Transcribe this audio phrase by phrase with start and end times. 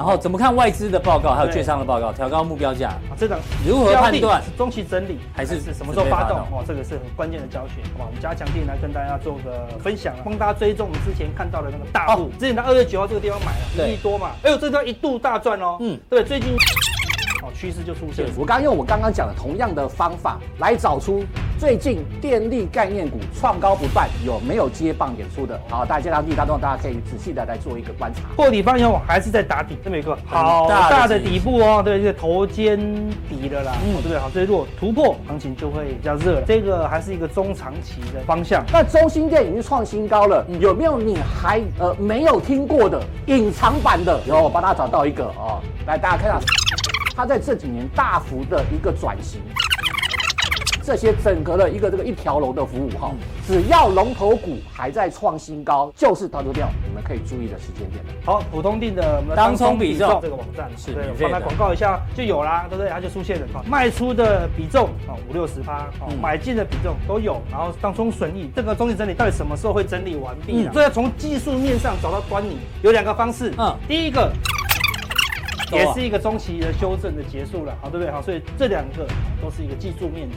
[0.00, 6.38] 然后怎么看外资的报告，还有券商的报告，调高目标价，这档如何判断是中期整理还是什么时候发动？
[6.38, 8.06] 哦，这个是很关键的教学，好吧？
[8.08, 16.56] 我们加强錠来跟大家做个分享，帮大家追踪我们之前看到的那个大户，之前在二月九号这个地方买了一亿多嘛，哎呦，这个一度大赚哦，嗯，对，最近。
[17.42, 18.32] 哦，趋势就出现了。
[18.38, 21.24] 我刚刚用我刚刚讲的同样的方法来找出
[21.60, 25.60] 最近电力概念股创高不断，有没有接棒演出的？
[25.68, 28.22] 好，大家接到第一大家可以仔细的来做一个观察。
[28.34, 32.80] 破底方以后还是在打底，这么一个好大的底部哦，对，这个头肩
[33.28, 34.18] 底的啦，嗯，对不对？
[34.18, 36.42] 好，所以如果突破，行情就会比较热了。
[36.46, 38.64] 这个还是一个中长期的方向。
[38.72, 44.18] 那中兴电已经创新高了，有没有你还呃没有听过的隐藏版的？
[44.26, 46.40] 有，我帮大家找到一个哦，来大家看到。
[47.14, 49.42] 它在这几年大幅的一个转型，
[50.82, 53.12] 这些整个的一个这个一条龙的服务哈，
[53.46, 58.04] 只要龙头股还在创新高，就是逃不掉你们可以注意的时间点。
[58.24, 62.90] 好，普通定的当冲比重这个网站是，对，帮它广告一下就有啦，对不对？
[62.90, 65.86] 它就出现了，卖出的比重啊五六十趴，
[66.20, 70.70] 买进的比重都有，然后当中损益这个中期整理到底什么时候会整理完毕呢？
[70.74, 74.32] 这要从技术面上找到端倪，有两个方式，嗯，第一个。
[75.72, 78.10] 也是一个中期的修正的结束了，好，对不对？
[78.10, 79.06] 好，所以这两个
[79.40, 80.34] 都是一个技术面的，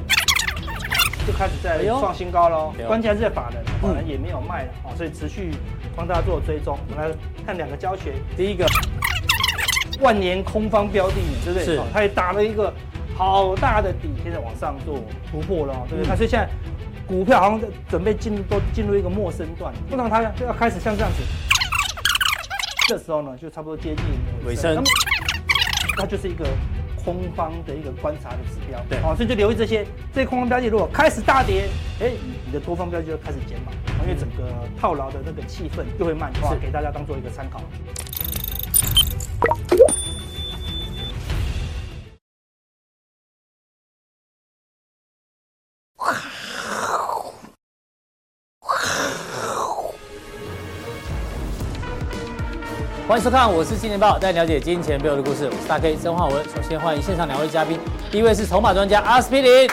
[1.25, 2.73] 就开始在创新高喽。
[2.87, 5.51] 关键还是在法人，法人也没有卖了，好，所以持续
[5.95, 6.77] 帮大家做追踪。
[6.89, 7.15] 我们来
[7.45, 8.65] 看两个教学，第一个
[10.01, 11.65] 万年空方标的，对不对？
[11.65, 12.73] 是，它也打了一个
[13.15, 14.99] 好大的底，现在往上做
[15.31, 16.09] 突破了，对不对？
[16.09, 16.49] 它所以现在
[17.07, 21.23] 股票好像准备进入都进入一个陌生段，通常它要开始像这样子，
[22.87, 24.05] 这时候呢就差不多接近
[24.45, 24.83] 尾声。
[25.95, 26.45] 它就是一个
[27.03, 31.67] 空方的一个观察的指标，对，好，所以就留意这些，这些空方标记如果开始大跌，
[31.99, 32.11] 哎，
[32.45, 33.71] 你的多方标记就开始减码，
[34.03, 36.59] 因为整个套牢的那个气氛就会慢化，是。
[36.59, 37.61] 给大家当做一个参考。
[53.13, 55.45] 欢迎收看，我是金钱豹，带你了解金钱背后的故事。
[55.45, 56.43] 我是大 K 曾焕文。
[56.45, 57.79] 首先欢迎现场两位嘉宾，
[58.11, 59.69] 第一位是筹码专家阿司匹林，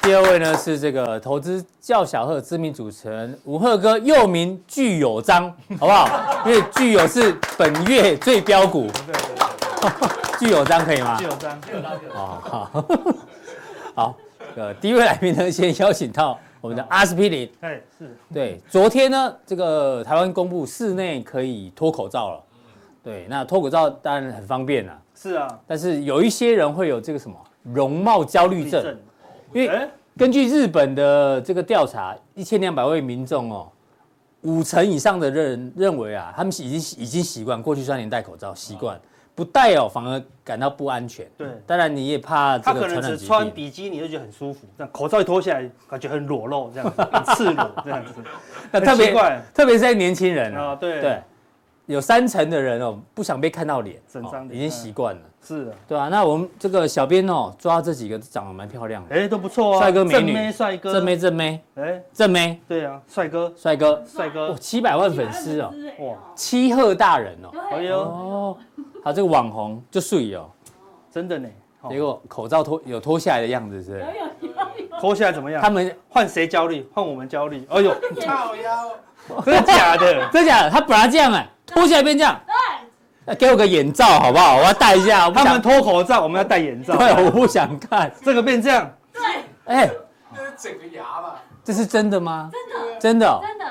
[0.00, 6.08] 第二位呢是这个投资叫小贺知名主持人武赫哥，又名巨有章，好不好？
[6.46, 8.88] 因为巨有是本月最标股，
[10.38, 11.16] 巨有章可以吗？
[11.18, 12.84] 巨有章，巨有章，好好
[13.96, 14.14] 好。
[14.54, 16.38] 呃，第一位来宾呢，先邀请到。
[16.64, 18.58] 我们的阿司匹林，哎，是对。
[18.70, 22.42] 昨天呢，这个台湾公布室内可以脱口罩了，
[23.02, 23.26] 对。
[23.28, 25.60] 那脱口罩当然很方便了，是啊。
[25.66, 28.96] 但是有一些人会有这个什么容貌焦虑症，
[29.52, 33.70] 因为根据日本的这个调查，一千两百位民众哦，
[34.40, 38.98] 五成以上的人认为啊，他们已经已经习惯过去三年戴口罩习惯。
[39.34, 41.26] 不戴哦，反而感到不安全。
[41.36, 42.80] 对，当然你也怕这个。
[42.80, 48.14] 他可能只穿比基尼就觉得很舒服，这样口罩一脱下来，感觉很裸露，这样子 很赤裸这样子。
[48.70, 49.12] 那特别
[49.52, 51.00] 特别是在年轻人啊，对。
[51.00, 51.22] 对，
[51.86, 55.22] 有三成的人哦不想被看到脸，整张脸已经习惯了。
[55.42, 56.08] 是的，对啊。
[56.08, 63.52] 那我们这个小编哦抓这几个长得蛮漂亮的，哎都不错啊，帅哥美女，帅哥，正妹正妹，哎正妹，对啊，帅哥。
[63.56, 64.02] 帅哥。
[64.06, 68.56] 帅哥，七百万粉丝哦，哇，七贺大人哦，哎呦。
[69.04, 70.50] 他这个网红就睡哦，
[71.12, 71.48] 真的呢。
[71.90, 73.98] 结果口罩脱有脱下来的样子，是不
[74.46, 74.88] 是？
[74.98, 75.60] 脱下来怎么样？
[75.60, 76.88] 他们换谁焦虑？
[76.94, 77.66] 换我们焦虑。
[77.68, 77.94] 哎呦，
[78.26, 78.90] 靠腰，
[79.44, 80.28] 真的假的？
[80.32, 80.70] 真的假的？
[80.70, 82.40] 他本来这样哎，脱下来变这样。
[82.46, 82.54] 对。
[83.36, 84.56] 给我个眼罩好不好？
[84.56, 85.30] 我要戴一下。
[85.30, 86.96] 他们脱口罩，我们要戴眼罩。
[86.96, 88.90] 对，我不想看这个变这样。
[89.12, 89.22] 对。
[89.66, 89.90] 哎，
[90.34, 91.42] 这是整个牙吧？
[91.62, 92.50] 这是真的吗？
[92.52, 93.00] 真的。
[93.00, 93.40] 真的。
[93.42, 93.63] 真的。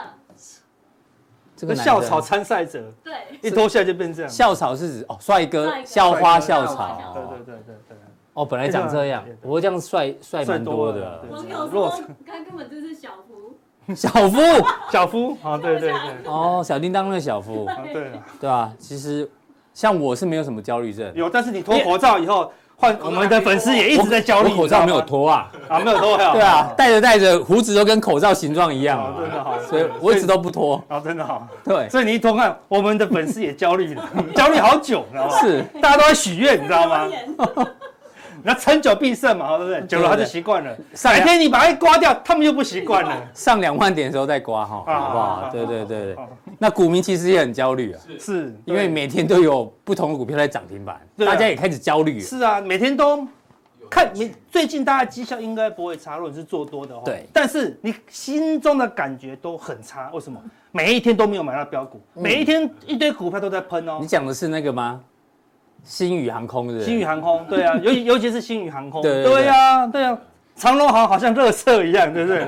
[1.63, 4.29] 这个校草参赛者，对，一脱下来就变这样。
[4.29, 7.13] 校草是指哦，帅哥，校花校草。
[7.13, 7.97] 对对对对对。
[8.34, 11.23] 哦，本来长这样，不过这样帅帅蛮多的。
[11.29, 11.90] 网友说，
[12.25, 13.56] 他根本就是小夫。
[13.96, 14.40] 小夫，
[14.91, 16.02] 小夫啊，对对对。
[16.25, 17.66] 哦，小叮当的小夫。
[17.94, 18.12] 对。
[18.41, 19.29] 对啊，其实
[19.73, 21.09] 像我是没有什么焦虑症。
[21.16, 22.52] 有，但是你脱口罩以后。
[23.03, 34.03] 我们的粉丝也一直在焦虑，我口罩没有脱啊，啊没有脱啊， 对啊，戴着戴着胡子都跟口罩形状一样，真的好，所以我一直都不脱，啊真的好，对，所以你一脱看，我们的粉丝也焦虑了，
[34.35, 35.40] 焦虑好久，你知道吗？
[35.41, 37.08] 是，大家都在许愿，你知道吗？
[38.43, 39.81] 那成久必胜嘛，对不对？
[39.87, 40.75] 久了他就习惯了。
[41.03, 43.23] 哪天你把它刮掉，他们又不习惯了。
[43.34, 45.49] 上两万点的时候再刮哈，好不好？
[45.51, 46.17] 对对对对。
[46.59, 52.19] 那股民其实也很焦虑啊，是因为每天都有不同的股票在涨停板，大家也开始焦虑。
[52.19, 53.28] 是啊，每天都
[53.90, 60.41] 看你最近大家绩效应该不会差，如果你是做多的话，对，但是你心中的感觉都很差，为什么？
[60.72, 63.99] 每一天都没有买到标股，每一天一堆股票都在喷哦。
[64.01, 64.99] 你讲的是那个吗？
[65.84, 66.85] 星宇航空是不是？
[66.85, 70.18] 星宇航空，对啊， 尤其尤其是星宇航空，对呀，对呀。
[70.56, 72.46] 长隆航好像热色一样，对不对？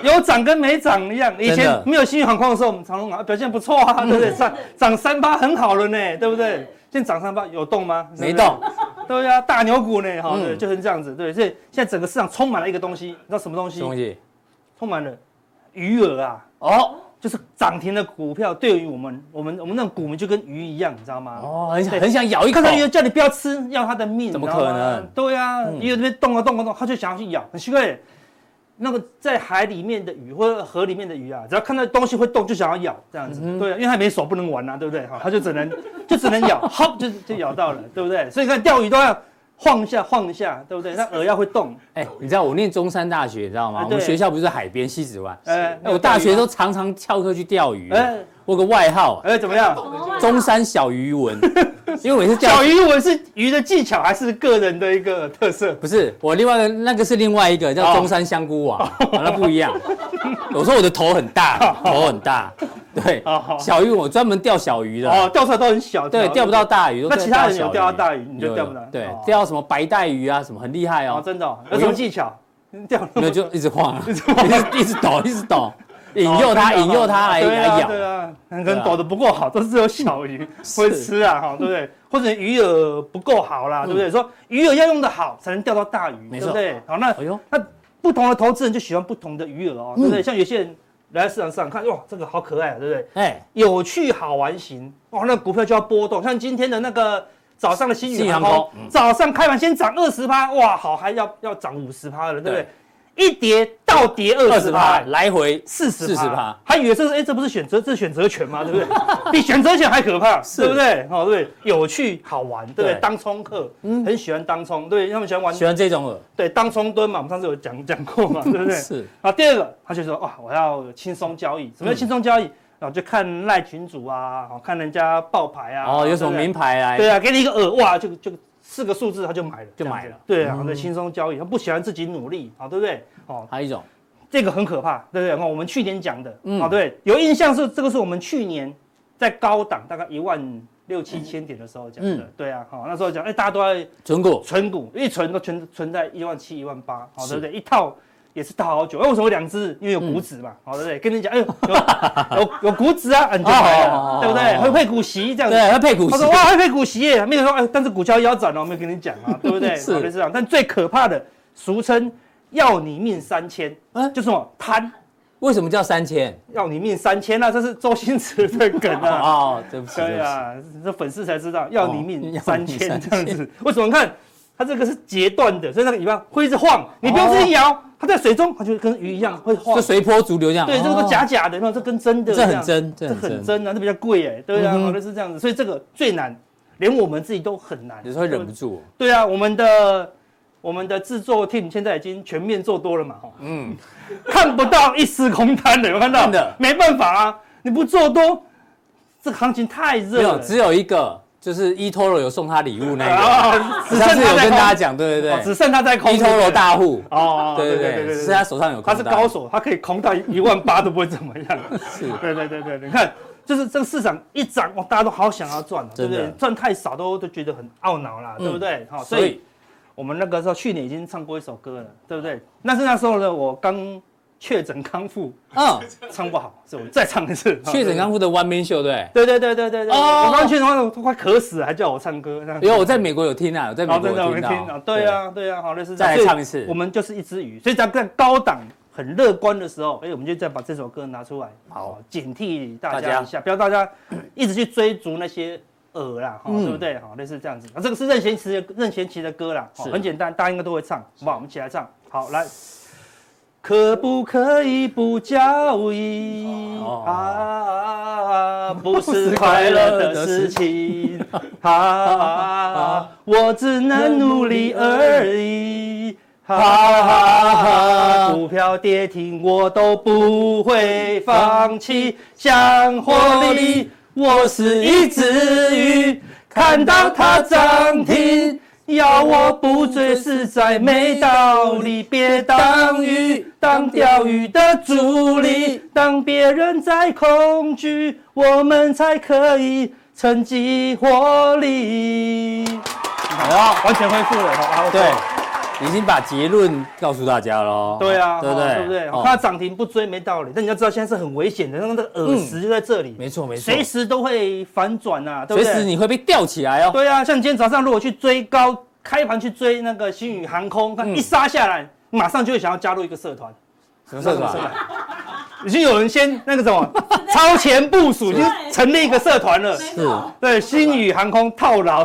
[0.14, 1.30] 有涨跟没涨一样。
[1.38, 4.32] 以前没有新宇航空的时候，我们长隆航表现不错啊， 对不对？
[4.34, 6.66] 涨涨三八很好了呢，对不对？
[6.90, 8.08] 现在涨三八有动吗？
[8.18, 8.58] 没动。
[9.06, 11.30] 对呀，大牛股呢，哈，对，就是这样子，对。
[11.34, 13.78] 所以现在整个市场充满了一个东西，你知道什么东西？
[13.78, 14.16] 东西。
[14.78, 15.12] 充满了
[15.74, 16.46] 余额啊！
[16.60, 16.94] 哦。
[17.22, 21.38] 就是涨停的股票，对于我们，我们，我们那种股民就跟鱼一样，你知道吗？
[21.40, 22.60] 哦，很想很想咬一口。
[22.60, 25.06] 看到鱼叫你不要吃，要它的命，怎么可能？
[25.14, 27.96] 对呀，鱼这边动啊动啊动，它就想要去咬，很奇怪。
[28.76, 33.40] 那个在海里面的鱼或者河里面的鱼啊，只要看到东西会动，就想要咬这样子。
[33.56, 35.06] 对，因为它没手不能玩啊，对不对？
[35.06, 35.70] 哈，它就只能
[36.08, 38.28] 就只能咬， 好就就咬到了，对不对？
[38.30, 39.16] 所以看钓鱼都要。
[39.62, 40.94] 晃一下，晃一下，对不对？
[40.96, 41.76] 那耳要会动。
[41.94, 43.84] 哎，你知道我念中山大学，你知道吗？
[43.84, 45.38] 我们学校不是海边西子湾？
[45.44, 47.90] 哎，我大学都常常翘课去钓鱼。
[47.92, 49.76] 哎，我有个外号，哎，怎么样？
[50.20, 51.38] 中山小鱼文，
[52.02, 55.72] 因为我是小鱼文是鱼的技巧，还是个人的一个特色？
[55.74, 59.72] 不是，我另外的那个是另外一个叫中山香菇王， 那不一样。
[60.52, 62.52] 我说我的头很大，头很大。
[62.94, 63.22] 对，
[63.58, 67.06] 小鱼我专门钓小鱼的，哦，钓出来都很小，对，钓不到大鱼。
[67.08, 68.80] 那其他人有钓到大鱼，你就钓不到。
[68.92, 72.32] 对，钓到什么白带鱼啊，什么很厉害哦，真的，有什么技巧？
[72.88, 74.22] 钓没有就一直晃， 一直
[74.78, 75.70] 一直抖，一直抖，
[76.14, 77.88] 引诱它，引诱它来来咬。
[77.88, 81.90] 对啊，可能抖得不够好，都是有小鱼 会吃啊，哈，对不对？
[82.10, 84.10] 或者鱼饵不够好啦，对不对？
[84.10, 86.80] 说鱼饵要用得好，才能钓到大鱼，对不对？
[86.86, 87.14] 好，那
[87.50, 87.58] 那
[88.00, 90.22] 不同的投资人就喜欢不同的鱼饵哦，对不对？
[90.22, 90.76] 像有些人。
[91.12, 93.06] 来市场上看，哇，这个好可爱啊，对不对？
[93.22, 96.22] 哎，有趣好玩型，哇，那股票就要波动。
[96.22, 97.22] 像今天的那个
[97.58, 102.66] 早上的新宇航空，早上开盘先涨二十趴，哇，好，还要要涨五十趴了，对不对？
[103.16, 108.64] 一跌倒跌二十趴，来回四十趴，还以为这是哎，这不是选择，这是选择权吗？
[108.64, 108.86] 对不对？
[109.30, 111.06] 比选择权还可怕，对不对？
[111.10, 112.94] 哦，对，有趣好玩，对不对？
[113.00, 118.74] 当冲客，嗯，很喜欢当冲，对，他们喜欢玩，喜欢这种鹅，对，当冲蹲嘛，我们上次有讲讲过嘛， 对不对？
[118.76, 119.06] 是。
[119.20, 122.50] 啊，第二个，他就说哇，我要轻松交易，什么叫轻松交易？
[122.78, 126.96] 然后就看赖群主啊，看人家爆牌啊，哦，有什么名牌啊？
[126.96, 128.32] 对啊，给你一个鹅，哇，就就。
[128.72, 130.18] 四个数字他就买了，就买了。
[130.26, 133.04] 对啊，对，轻松交易，他不喜欢自己努力，好，对不对？
[133.26, 133.82] 哦，还有一种，
[134.30, 135.46] 这个很可怕，对不对？
[135.46, 138.74] 我们去年讲的，嗯，对，有印象是这个是我们去年
[139.18, 140.40] 在高档大概一万
[140.86, 147.52] 六七千点的时候讲的，对啊，好，那时候讲，哎，大家都在存股，存股，一存都存存在一万七、一万八，好，对不对？
[147.52, 147.94] 一套。
[148.34, 149.76] 也是套好久，哎，为什么两只？
[149.80, 150.98] 因为有股指嘛，好，对不对？
[150.98, 154.58] 跟你讲，哎呦，有 有有股指啊，你就买了，对不对？
[154.58, 156.10] 会配股息这样子，对，会配股息。
[156.10, 159.76] 他说哇，会配股息耶，没有说，哎，但是股价腰斩了，我没有跟你讲啊， 对不对？
[159.76, 160.30] 是这样。
[160.32, 161.22] 但最可怕的，
[161.54, 162.10] 俗称
[162.50, 164.90] 要你命三千，嗯，就是什么贪？
[165.40, 166.38] 为什么叫三千？
[166.52, 169.20] 要你命三千啊，这是周星驰的梗啊。
[169.20, 170.54] 哦，对不起，对啊，
[170.84, 173.50] 这粉丝才知道要你命三千这样子。
[173.64, 173.90] 为什么？
[173.90, 174.10] 看
[174.56, 177.82] 它这个是截断的，所以那个尾巴会一直晃，你不用自己摇。
[177.98, 180.66] 它在水中，它就跟鱼一样会晃，就随波逐流这样。
[180.66, 182.34] 对，这个都假假的，这跟真的。
[182.34, 186.36] 这很真，这很真啊，这比较贵哎，对啊，好的是这样子，所以这个最难，
[186.78, 188.82] 连我们自己都很难，有时候忍不住。
[188.98, 190.12] 对啊，我们的
[190.60, 193.76] 我们的制作 team 现在已经全面做多了嘛，嗯，
[194.26, 196.22] 看不到一丝空单的，有看到？
[196.22, 198.44] 真的，没办法啊，你不做多，
[199.22, 200.38] 这个行情太热了。
[200.40, 201.21] 只有一个。
[201.42, 203.58] 就是 eToro 有送他礼物那个，
[203.98, 206.12] 上次有跟大家讲，对对对，只剩他在空。
[206.12, 208.84] eToro 大户哦，对对对对，是他手上有空。
[208.84, 211.58] 他是高手，他可以空到一万八都不会怎么样。
[211.98, 213.12] 是，对对对对，你看，
[213.44, 216.30] 就是这个市场一涨，哇，大家都好想要赚，对不对？
[216.38, 218.86] 赚太少都都觉得很懊恼啦，对不对？
[218.88, 219.40] 好，所以
[219.96, 222.40] 我们那个时候去年已经唱过一首歌了，对不对？
[222.64, 224.00] 但是那时候呢，我刚。
[224.42, 225.80] 确诊康复，嗯，
[226.10, 227.56] 唱不好，是我再唱一次。
[227.70, 229.94] 确诊康复的 One Man Show，对，对对对对对对。
[229.94, 232.44] 哦，我刚确诊康复都快渴死了，还叫我唱歌。
[232.60, 234.80] 因为我在美国有听啊，我在美国有听到。
[234.80, 236.66] 对啊，对啊，好，类似再来唱一次。
[236.68, 243.88] 我们就是一只鱼，所以在在高档很乐观的时候，哎，我们就再把这首歌拿出来，好，警惕大家一下，不要大家
[244.34, 245.56] 一直去追逐那些
[245.92, 246.98] 饵啦，哈，对不对？
[246.98, 247.68] 好，类似这样子。
[247.74, 251.36] 啊，这个是任贤齐的任贤齐的歌啦，很简单，大家应该都会唱，好不好？
[251.36, 252.44] 我们一起来唱，好，来。
[253.62, 258.74] 可不可以不交易啊？
[258.82, 261.24] 不是快乐的事情
[261.60, 263.08] 啊！
[263.24, 266.16] 我只能努力而已。
[266.48, 268.32] 啊！
[268.32, 273.14] 股票跌停我都不会放弃，像获
[273.52, 278.58] 利，我是一只鱼，看到它涨停。
[278.92, 292.66] 要我不醉实在没道理，别当鱼，当钓鱼的主力，当别人在恐惧，我们才可以趁机获利。
[293.30, 295.00] 好，完全恢复了，好，对。
[295.86, 297.96] 已经把结论告诉大家喽。
[297.98, 298.74] 对啊，对不对？
[298.74, 299.22] 对不对？
[299.22, 303.14] 怕涨停不追没道理，但你要知道现在是很危险的，那个耳石就在这里。
[303.18, 305.72] 没错没错，随时都会反转呐，对不对？
[305.72, 306.90] 随时你会被吊起来哦。
[306.92, 313.52] 对啊，像你今天早上如果去追高，开盘去追那个星宇航空，它一杀下来，马上就会想要加入一个社团。
[314.12, 314.70] 什么社团？
[315.64, 316.84] 已经有人先那个什么
[317.32, 319.76] 超前部署，已经成立一个社团了。
[319.76, 320.08] 是，
[320.40, 322.04] 对，星宇航空套牢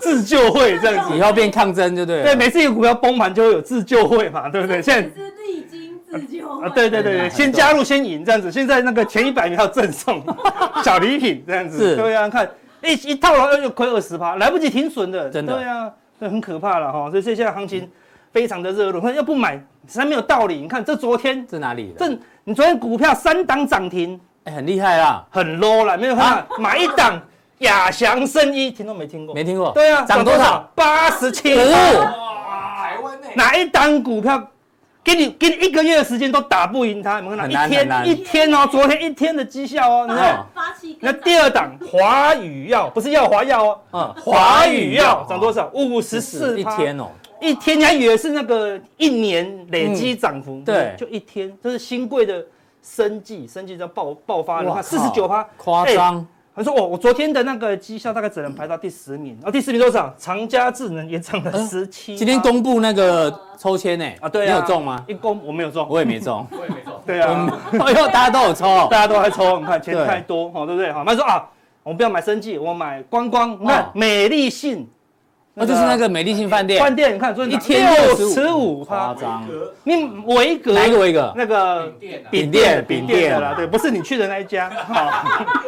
[0.00, 2.24] 自救会这样子，以后变抗争就对了。
[2.24, 4.80] 对，每次一个股票崩盘就会有自救会嘛，对不对？
[4.80, 6.48] 现在是历经自救。
[6.48, 8.50] 啊，对对对对，先加入先赢这样子。
[8.50, 10.24] 现在那个前一百名还有赠送
[10.82, 11.76] 小礼品这样子。
[11.90, 12.48] 是，对啊，看
[12.82, 15.52] 一一套牢又亏二十趴，来不及停损的，真的。
[15.54, 17.10] 对啊，这很可怕了哈。
[17.10, 17.86] 所以现在行情
[18.34, 19.54] 非常的热络，说要不买
[19.86, 20.56] 实在没有道理。
[20.56, 21.94] 你看这昨天在哪里？
[21.96, 22.18] 这。
[22.46, 26.58] 你昨天股票三档涨停，哎，很厉害啦，很 low 了，没有看到？
[26.58, 27.18] 买一档
[27.60, 29.34] 亚翔生医，听都没听过？
[29.34, 29.70] 没听过。
[29.70, 30.68] 对啊，涨多少？
[30.74, 31.54] 八十七。
[31.54, 34.46] 哇，台湾内哪一档股票，
[35.02, 37.16] 给你给你一个月的时间都打不赢它？
[37.16, 37.66] 有没有看到？
[37.66, 40.44] 一天一天哦，昨天一天的绩效哦，你看。
[41.00, 45.70] 那第二档华宇药不是药华药哦，嗯，华宇药涨多少？
[45.72, 46.60] 五十四。
[46.60, 47.06] 一天哦。
[47.44, 52.44] 一天你还以为是那个一年累积涨幅，对，就一天，这是新贵的
[52.82, 56.26] 生计，生计在爆爆发了，四十九趴，夸张。
[56.56, 60.14] 他说哦，我昨天的那个绩效大概只能排到第十名，然后第十名多少？
[60.16, 62.16] 长嘉智能也涨了十七。
[62.16, 64.06] 今天公布那个抽签呢？
[64.20, 65.04] 啊，对，你有中吗？
[65.08, 66.92] 一公我没有中，我也没中， 我也没中。
[67.04, 70.92] 对啊， 哎呦，大家都有抽， 大家都在抽，你看钱太多，好，对不对？
[70.92, 71.44] 好，他说啊，
[71.82, 74.88] 我们不要买生计，我买观光，你看美丽信。
[75.56, 79.46] 那就是那个美丽新饭店，饭店你看，一天六十五，夸张。
[79.84, 81.32] 你维格哪一个维格？
[81.36, 81.86] 那个
[82.28, 84.68] 饼店，饼店的啦，对，不是你去的那一家。
[84.74, 85.24] 好，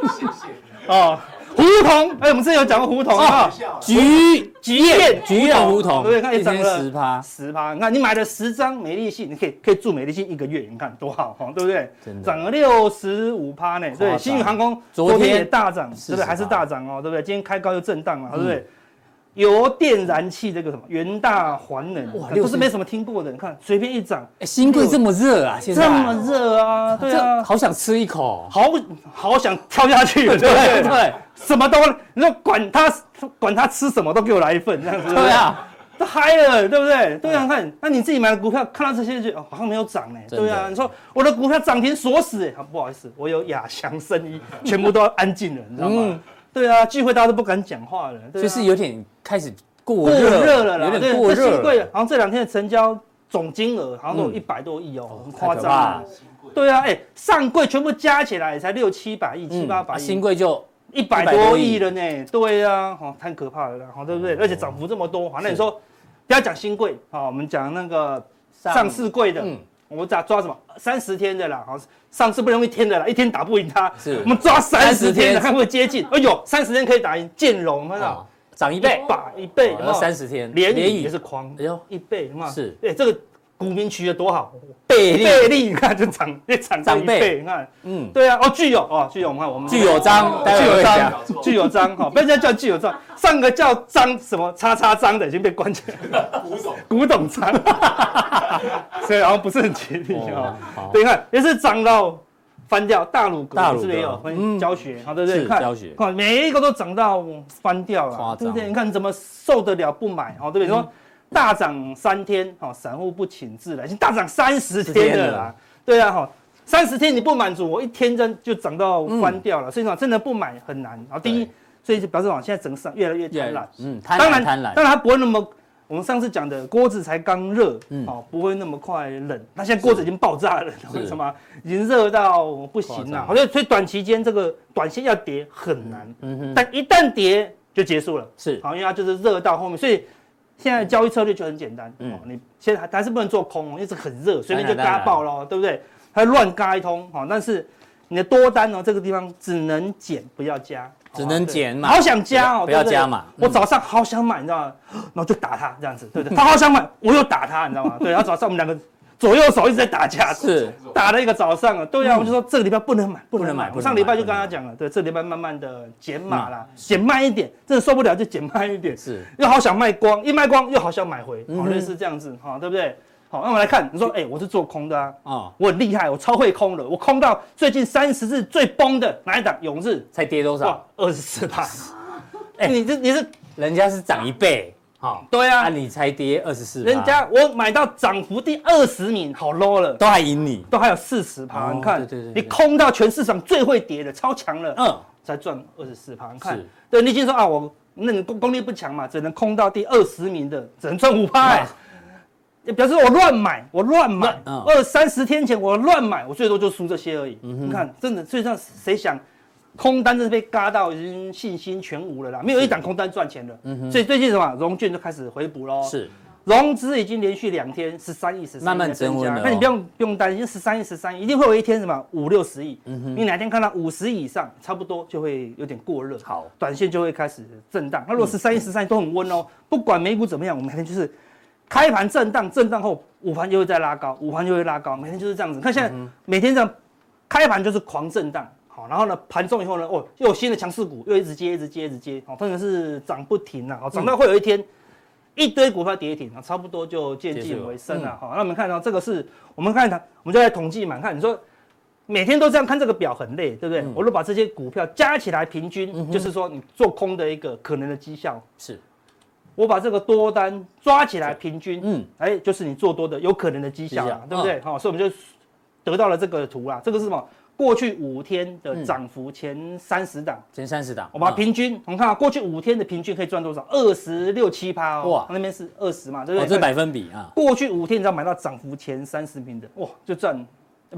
[0.08, 0.48] 谢谢。
[0.88, 1.16] 哦，
[1.56, 3.48] 胡同，哎，我们之前有讲过胡同啊，
[3.80, 6.20] 菊菊苑，菊苑胡同，对不对？
[6.20, 7.72] 看一涨了十趴，十趴。
[7.72, 11.88] 你看你买了十张美丽信，你可以可以住美丽信一个月，你看多好，对不对？
[12.24, 13.86] 涨了六十五趴呢。
[13.96, 16.24] 对，新宇航空昨天也大涨，对不对？
[16.24, 17.22] 还是大涨哦，对不对？
[17.22, 18.66] 今天开高又震荡了，对不对？
[19.36, 23.30] 油电燃气这个什么元大环能，哇，都是没什么听过的。
[23.30, 25.82] 你看随便一涨，哎，新贵这么热啊，现在。
[25.82, 28.72] 这么热啊，对啊，好想吃一口，好
[29.12, 31.78] 好想跳下去，对对对，什么都，
[32.14, 32.90] 你说管他
[33.38, 37.18] 管他吃什么都给我来一份，这样子， 对啊，都嗨了，对不对？
[37.18, 37.34] 对。
[37.34, 46.18] 啊，看，那你自己买的股票看到这些就哦好像没有涨呢，对啊，你说我的股票涨停锁死，哎，不好意思，我有亚翔生意，全部都要安静了，你知道吗？
[46.56, 49.52] 对啊，聚会大家都不敢讲话了，就是有点开始
[49.84, 51.60] 过热了啦，有点过热。
[51.60, 52.98] 贵好像这两天的成交
[53.28, 56.02] 总金额好像都有一百多亿哦，很夸张。
[56.54, 62.24] 对啊，哎，上柜全部加起来才六七百亿、七八百亿，新贵就一百多亿了呢。
[62.32, 64.34] 对啊，好，太可怕了，好，对不对？
[64.36, 65.70] 而且涨幅这么多，好，那你说
[66.26, 69.44] 不要讲新贵，好，我们讲那个上市柜的。
[69.88, 70.56] 我们抓抓什么？
[70.76, 71.76] 三十天的啦，好，
[72.10, 73.92] 上次不容易天的啦，一天打不赢他。
[73.98, 76.06] 是，我们抓三十天的，看会不会接近。
[76.10, 83.18] 哎呦，三十天可以打赢建龙，看到涨一倍，把一倍，三十天，连雨也是狂，哎呦，一倍，嘛是，哎，这个。
[83.58, 84.52] 股民取得多好，
[84.86, 97.50] 倍倍利，你看就涨，一涨涨一倍，你看，嗯，对啊，哦，具有哦，具有，我们看我们具有章，具有章，具有章，哈，不要再叫具有章，上个叫张什么叉叉章的已经被关起来了，古董古董章，
[99.06, 100.54] 所以好像不是很吉利啊。
[100.92, 102.18] 对，你看也是涨到
[102.68, 104.20] 翻掉，大鲁阁是不是也有
[104.60, 105.00] 教学？
[105.06, 105.46] 好，对不对？
[105.46, 107.24] 看教学，看每一个都涨到
[107.62, 108.66] 翻掉了，对不对？
[108.68, 110.36] 你看你怎么受得了不买？
[110.38, 110.68] 好，对不对？
[110.68, 110.86] 说。
[111.30, 115.54] 大涨三天，哈，散户不请自来，已经大涨三十天了啦。
[115.84, 116.30] 对啊，哈，
[116.64, 119.70] 三十天你不满足，我一天真就涨到翻掉了。
[119.70, 120.92] 所以说，真的不买很难。
[121.08, 121.48] 然后第一，
[121.82, 123.66] 所以就表示往现在整个市场越来越贪婪。
[123.78, 124.74] 嗯，贪婪，当然贪婪。
[124.74, 125.50] 当然它不会那么，
[125.88, 129.40] 我们上次讲的锅子才刚热，哦，不会那么快冷。
[129.52, 131.34] 那现在锅子已经爆炸了，为 什么？
[131.64, 133.26] 已经热到不行了。
[133.26, 136.14] 所以所以短期间这个短线要跌很难。
[136.20, 136.52] 嗯哼。
[136.54, 138.28] 但一旦跌就结束了。
[138.36, 138.60] 是。
[138.62, 140.04] 好，因为它就是热到后面，所以。
[140.58, 145.82] 现在交易策略就很简单，嗯，你现在还还是不能做空哦，因为是很热，随便就嘎爆了，对不对？
[146.12, 147.68] 还乱嘎一通，哈，但是
[148.08, 153.26] 你的多单呢，这个地方只能减不要加，只能减嘛，好想加哦，不要加嘛。
[153.36, 154.72] 我早上好想买，你知道吗？
[154.92, 156.34] 然后就打他这样子，对不对？
[156.34, 157.96] 他好想买，我又打他，你知道吗？
[157.98, 158.74] 对，然后早上我们两个
[159.18, 161.84] 左右手一直在打架，是打了一个早上啊。
[161.86, 163.72] 对啊，我就说这个礼拜不能买，不能买。
[163.74, 168.96] 我上礼拜就跟他讲了，对，这礼拜慢慢的减码啦，减慢一点，真的受不了就减慢一点。
[168.96, 172.94] 是，又好想卖光，一卖光又好想买回，好类似这样子哈，对不对？
[173.28, 179.56] 好，那我们来看，你说，哎，我是做空的啊，啊，我很厉害，我超会空的，我空到最近三十日最崩的哪一档？
[179.62, 180.86] 永日才跌多少？
[180.96, 181.66] 二十四趴。
[182.58, 184.72] 哎，你这你是人家是涨一倍。
[185.06, 196.58] 好，对啊，你才跌二十四，人家我买到涨幅第二十名，好 low 了，都还赢你，都还有四十趴，你看，你空到全市场最会跌的，超强了，嗯，才赚二十四趴，你看，
[196.90, 201.64] 对，你已经说啊，我那你功功力不强嘛，只能空到第二十名的，只能赚五趴，
[202.64, 209.16] 也表示我乱买，我乱买，二三十天前我乱买，我最多就输这些而已，你看，真的，所以让谁想？
[209.76, 213.58] 空单真是被嘎到，已经信心全无了啦，没有一档空单赚钱了。
[213.64, 213.92] 嗯哼。
[213.92, 215.82] 所以最近什么融券就开始回补喽。
[215.82, 216.10] 是。
[216.44, 222.78] 融资已经连续两天十三亿十三亿慢慢增加，那你不用不用担心十三亿十三亿，一定会有一天什么五六十亿。
[222.84, 223.16] 嗯哼。
[223.16, 226.16] 你哪天看到五十亿以上，差不多就会有点过热。
[226.22, 226.46] 好。
[226.56, 228.04] 短线就会开始震荡。
[228.06, 231.12] 那如果十三亿十三亿都很温哦，不管美股怎么样，我们每天就是
[231.68, 235.60] 开盘震荡，震荡后午盘就会再拉高，午盘就会拉高，每天就是这样子。
[235.60, 235.92] 看现在
[236.24, 236.70] 每天这样
[237.28, 238.48] 开盘就是狂震荡。
[238.86, 244.62] 好，然后呢，盘中以后呢，哦，又有新的强势股，又一直接，一直接，一直接，哦，真的是涨不停啊，好，涨到会有一天，
[245.34, 251.38] 一堆股票跌停啊，差不多就渐近尾声了，好，那我们看到这个是我们看它，我们就来统计嘛，看你说
[252.06, 253.84] 每天都这样看这个表很累，对不对？
[253.94, 258.78] 我就把这些股票加起来平均，就是说你做空的一个可能的绩效，是，
[259.56, 264.60] 我把这个多单抓起来平均，嗯，哎，就是你做多的有可能的绩效，对不对？
[264.60, 265.16] 好，所以我们就
[265.82, 267.28] 得到了这个图啦，这个是什么？
[267.56, 273.66] 过去五天的涨幅前三十档，前三十档，我把平均，我们看啊，过去五天的平均可以赚多少？
[273.70, 275.08] 二十六七趴哦。
[275.08, 276.48] 哇，那边是二十嘛，对不对？
[276.48, 277.32] 这百分比啊。
[277.34, 280.44] 过去五天你知道买到涨幅前三十名的，哇，就赚，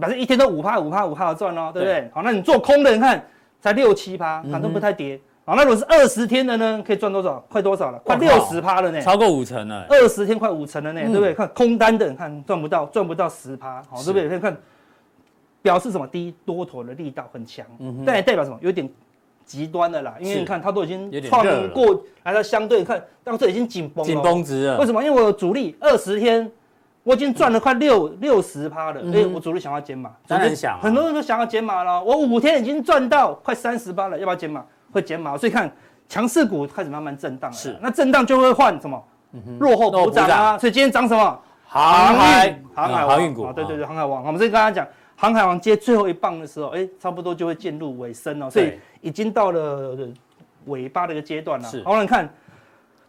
[0.00, 2.10] 反正一天都五趴五趴五趴的赚哦，对不对？
[2.12, 3.24] 好，那你做空的，你看
[3.60, 5.20] 才六七趴，反正不太跌。
[5.44, 7.38] 好，那如果是二十天的呢，可以赚多少？
[7.48, 7.98] 快多少了？
[8.00, 9.86] 快六十趴了呢，超过五成了。
[9.88, 11.32] 二十天快五成了呢，对不对？
[11.34, 14.28] 看空单的，你看赚不到，赚不到十趴，好，对不对？
[14.28, 14.56] 可以看。
[15.62, 16.06] 表示什么？
[16.06, 17.66] 第一，多头的力道很强，
[18.06, 18.58] 但也代表什么？
[18.60, 18.88] 有点
[19.44, 20.14] 极端的啦。
[20.20, 24.06] 因为你看，它都已经创过，来到相对看到这已经紧绷了。
[24.06, 24.78] 紧绷值了。
[24.78, 25.02] 为什么？
[25.02, 26.50] 因为我主力二十天，
[27.02, 29.00] 我已经赚了快六六十趴了。
[29.12, 30.78] 哎，我主力想要减码，当然想。
[30.80, 32.02] 很多人都想要减码了。
[32.02, 34.64] 我五天已经赚到快三十趴了，要不要减码？
[34.92, 35.36] 会减码。
[35.36, 35.70] 所以看
[36.08, 37.56] 强势股开始慢慢震荡了。
[37.56, 37.76] 是。
[37.80, 39.02] 那震荡就会换什么？
[39.58, 40.56] 落后补涨啊。
[40.56, 41.40] 所以今天涨什么？
[41.66, 43.50] 航海、航海、航运股。
[43.52, 44.24] 对对对，航海王。
[44.24, 44.86] 我们这刚刚讲。
[45.20, 49.98] 航海王接最后一棒的时候，哎，差不多就会进入尾声了，所以已经到了
[50.66, 51.68] 尾巴的一个阶段了。
[51.68, 52.32] 是，好了，你看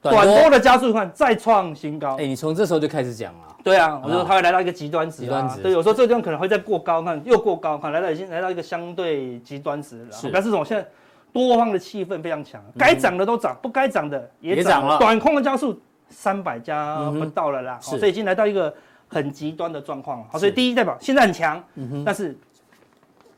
[0.01, 2.17] 短多的加速，看再创新高。
[2.17, 3.55] 哎，你从这时候就开始讲了。
[3.63, 5.17] 对啊，我说它会来到一个极端值。
[5.17, 5.61] 极端值。
[5.61, 10.11] 对，有时候这个地方可能会再过高，看又过高，看来到已经来到一个相对极端值了。
[10.11, 10.29] 是。
[10.29, 10.65] 表示什么？
[10.65, 10.83] 现在
[11.31, 14.97] 多方的气氛非常强，该涨的都涨，不该涨的也涨了。
[14.97, 18.73] 短空的加速三百家不到了啦，所以已经来到一个。
[19.11, 21.61] 很极端的状况，好，所以第一代表现在很强，
[22.05, 22.37] 但是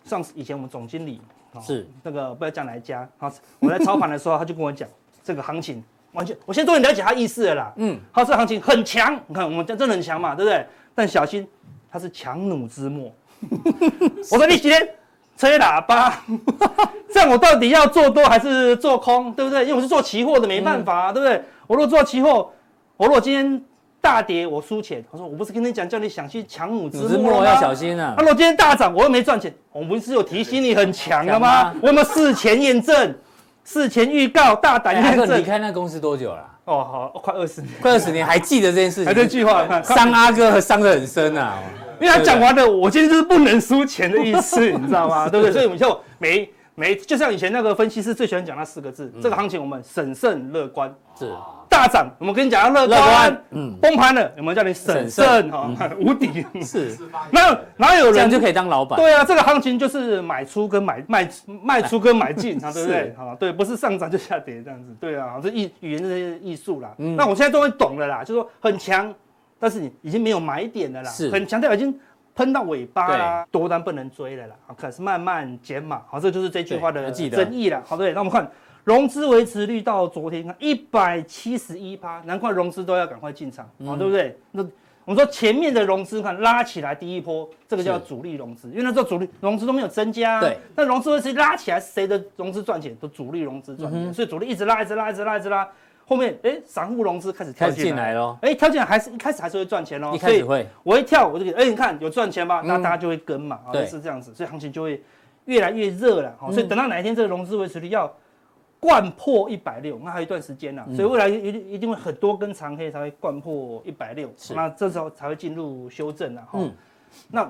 [0.04, 1.22] 上次以前我们总经理
[1.62, 4.88] 是那个不要讲哪一家，好，我在操盘的时候他就跟我讲，
[5.24, 5.82] 这个行情
[6.12, 10.66] 完全，我现在终于了解他意思了啦，嗯，他说行情很强，你看我们真真的很强嘛，对不对？
[10.94, 11.48] 但小心
[11.90, 13.10] 他是强弩之末，
[14.30, 14.90] 我说你今天
[15.38, 16.22] 吹喇叭，
[17.14, 19.62] 这样我到底要做多还是做空，对不对？
[19.64, 21.42] 因为我是做期货的，没办法，对不对？
[21.68, 22.52] 我如果做期货，
[22.98, 23.64] 我如果今天。
[24.02, 28.16] 大跌我输钱，他说我不是跟你讲，叫你想去强弩之末要小心啊。
[28.18, 31.72] 他说今天大涨，我又没赚钱，我不是有提醒你很强了吗？
[31.82, 33.16] 我们事前验证，
[33.64, 35.40] 事前预告，大胆验证。
[35.40, 36.48] 你开那公司多久了？
[36.66, 39.06] 哦，好，快二十年，快二十年，还记得这件事情？
[39.06, 41.60] 还这句话，伤阿哥伤得很深啊，
[42.00, 45.30] 因为他讲完了，我今天就是不能输钱的意思， 你知道吗？
[45.30, 45.52] 对不对？
[45.54, 50.92] 所以我们就没没，就像以前那个分析师最喜欢讲那四个字，这个行情我们审慎乐观。
[51.20, 51.32] 是。
[51.72, 53.44] 大涨，我们跟你讲要乐观。
[53.52, 56.98] 嗯，崩盘了，我们叫你审慎哈， 无敌是。
[57.32, 59.00] 那哪有人这样就可以当老板？
[59.00, 61.30] 对啊，这个行情就是买出跟买卖
[61.64, 63.16] 卖出跟买进 啊，对不对？
[63.18, 64.94] 啊，对，不是上涨就下跌这样子。
[65.00, 66.94] 对啊，这艺语言这些艺术啦。
[66.98, 69.12] 那我现在终于懂了啦，就是说很强，
[69.58, 71.10] 但是你已经没有买点的啦。
[71.10, 71.98] 是，很强，代表已经
[72.36, 74.56] 喷到尾巴啦，多单不能追了啦。
[74.78, 77.82] 可是慢慢减码，好，这就是这句话的争议了。
[77.88, 78.46] 好，对，那我们看。
[78.84, 84.38] 融资维持率到昨天看一百七十一趴，难怪融资都要赶快进场啊，对不对？
[84.52, 84.64] 那
[85.06, 90.58] 我们说前面的融资看拉起来第一波，这个叫主力融资，因为那时候主力融资都没有增加，对。
[90.76, 92.96] 那融资维持拉起来，谁的融资赚钱？
[92.96, 95.68] 都主力融资赚钱，所以主力一直拉，一直拉，一直拉，一直拉。
[96.06, 100.12] 后面哎，散户融资开始跳进来了，哎，跳进来还是一开始还是会赚钱哦。
[100.14, 102.62] 一开始会，我一跳我就给，哎，你看有赚钱吧？
[102.66, 105.02] 那大家就会跟嘛，对，是这样子，所以行情就会
[105.46, 106.36] 越来越热了。
[106.52, 108.12] 所以等到哪一天这个融资维持率要
[108.82, 110.84] 掼破一百六，那还有一段时间呢。
[110.96, 116.60] 所以未来一定一定会很多根长黑才会灌破一百六，那这时候才会进入修正了哈。
[117.30, 117.50] 那。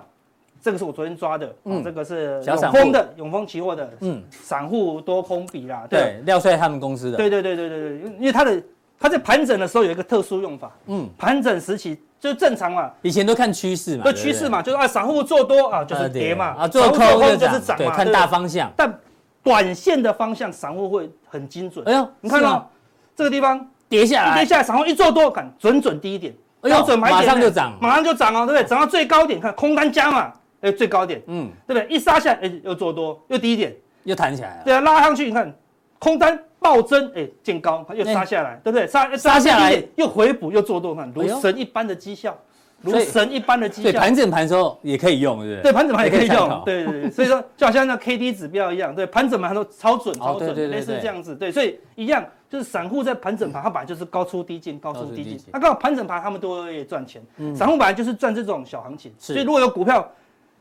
[0.63, 8.61] 这个是我昨天抓的，嗯，这个是永丰的永丰期货的，嗯，散户多空比啦，对，廖帅他们公司的，对对对对对对，因为他的
[8.99, 16.99] 他在盘整的时候有一个特殊用法，嗯，盘整时期就正常嘛，以前都看趋势嘛，对趋势嘛，就是啊散户做多啊就是跌嘛，啊做空
[17.39, 18.99] 就是涨嘛，看大方向，但
[19.43, 22.69] 短线的方向散户会很精准，哎呦，你看到
[23.15, 28.63] 这个地方跌下来，跌下来，散户一做多，看准准低一点，标准买点，马上就涨，马上就涨哦，对不对？
[28.63, 30.33] 涨到最高点，看空单加嘛。
[30.61, 31.87] 哎，最高点，嗯，对不对？
[31.89, 34.61] 一杀下来，哎，又做多，又低一点，又弹起来了。
[34.63, 35.51] 对啊，拉上去，你看，
[35.97, 38.85] 空单暴增，哎，见高，又杀下来，对不对？
[38.85, 42.37] 杀杀下来，又回补，又做多，看如神一般的绩效，
[42.81, 43.91] 如神一般的绩效。
[43.91, 45.71] 对，盘整盘时候也可以用，对不对？
[45.71, 47.11] 对，盘整盘也可以用，对对对。
[47.11, 51.35] 所以说， 就好像那 K D 指标一样，对，盘整盘都超准，超准，类似这样子。
[51.35, 55.39] 对，所以一样，就是散户在盘整盘，它本来就是高出低进，高出低进。
[55.53, 57.21] 那刚好盘整盘他们都会赚钱，
[57.55, 59.13] 散户本来就是赚这种小行情。
[59.17, 60.09] 所以如果有股票。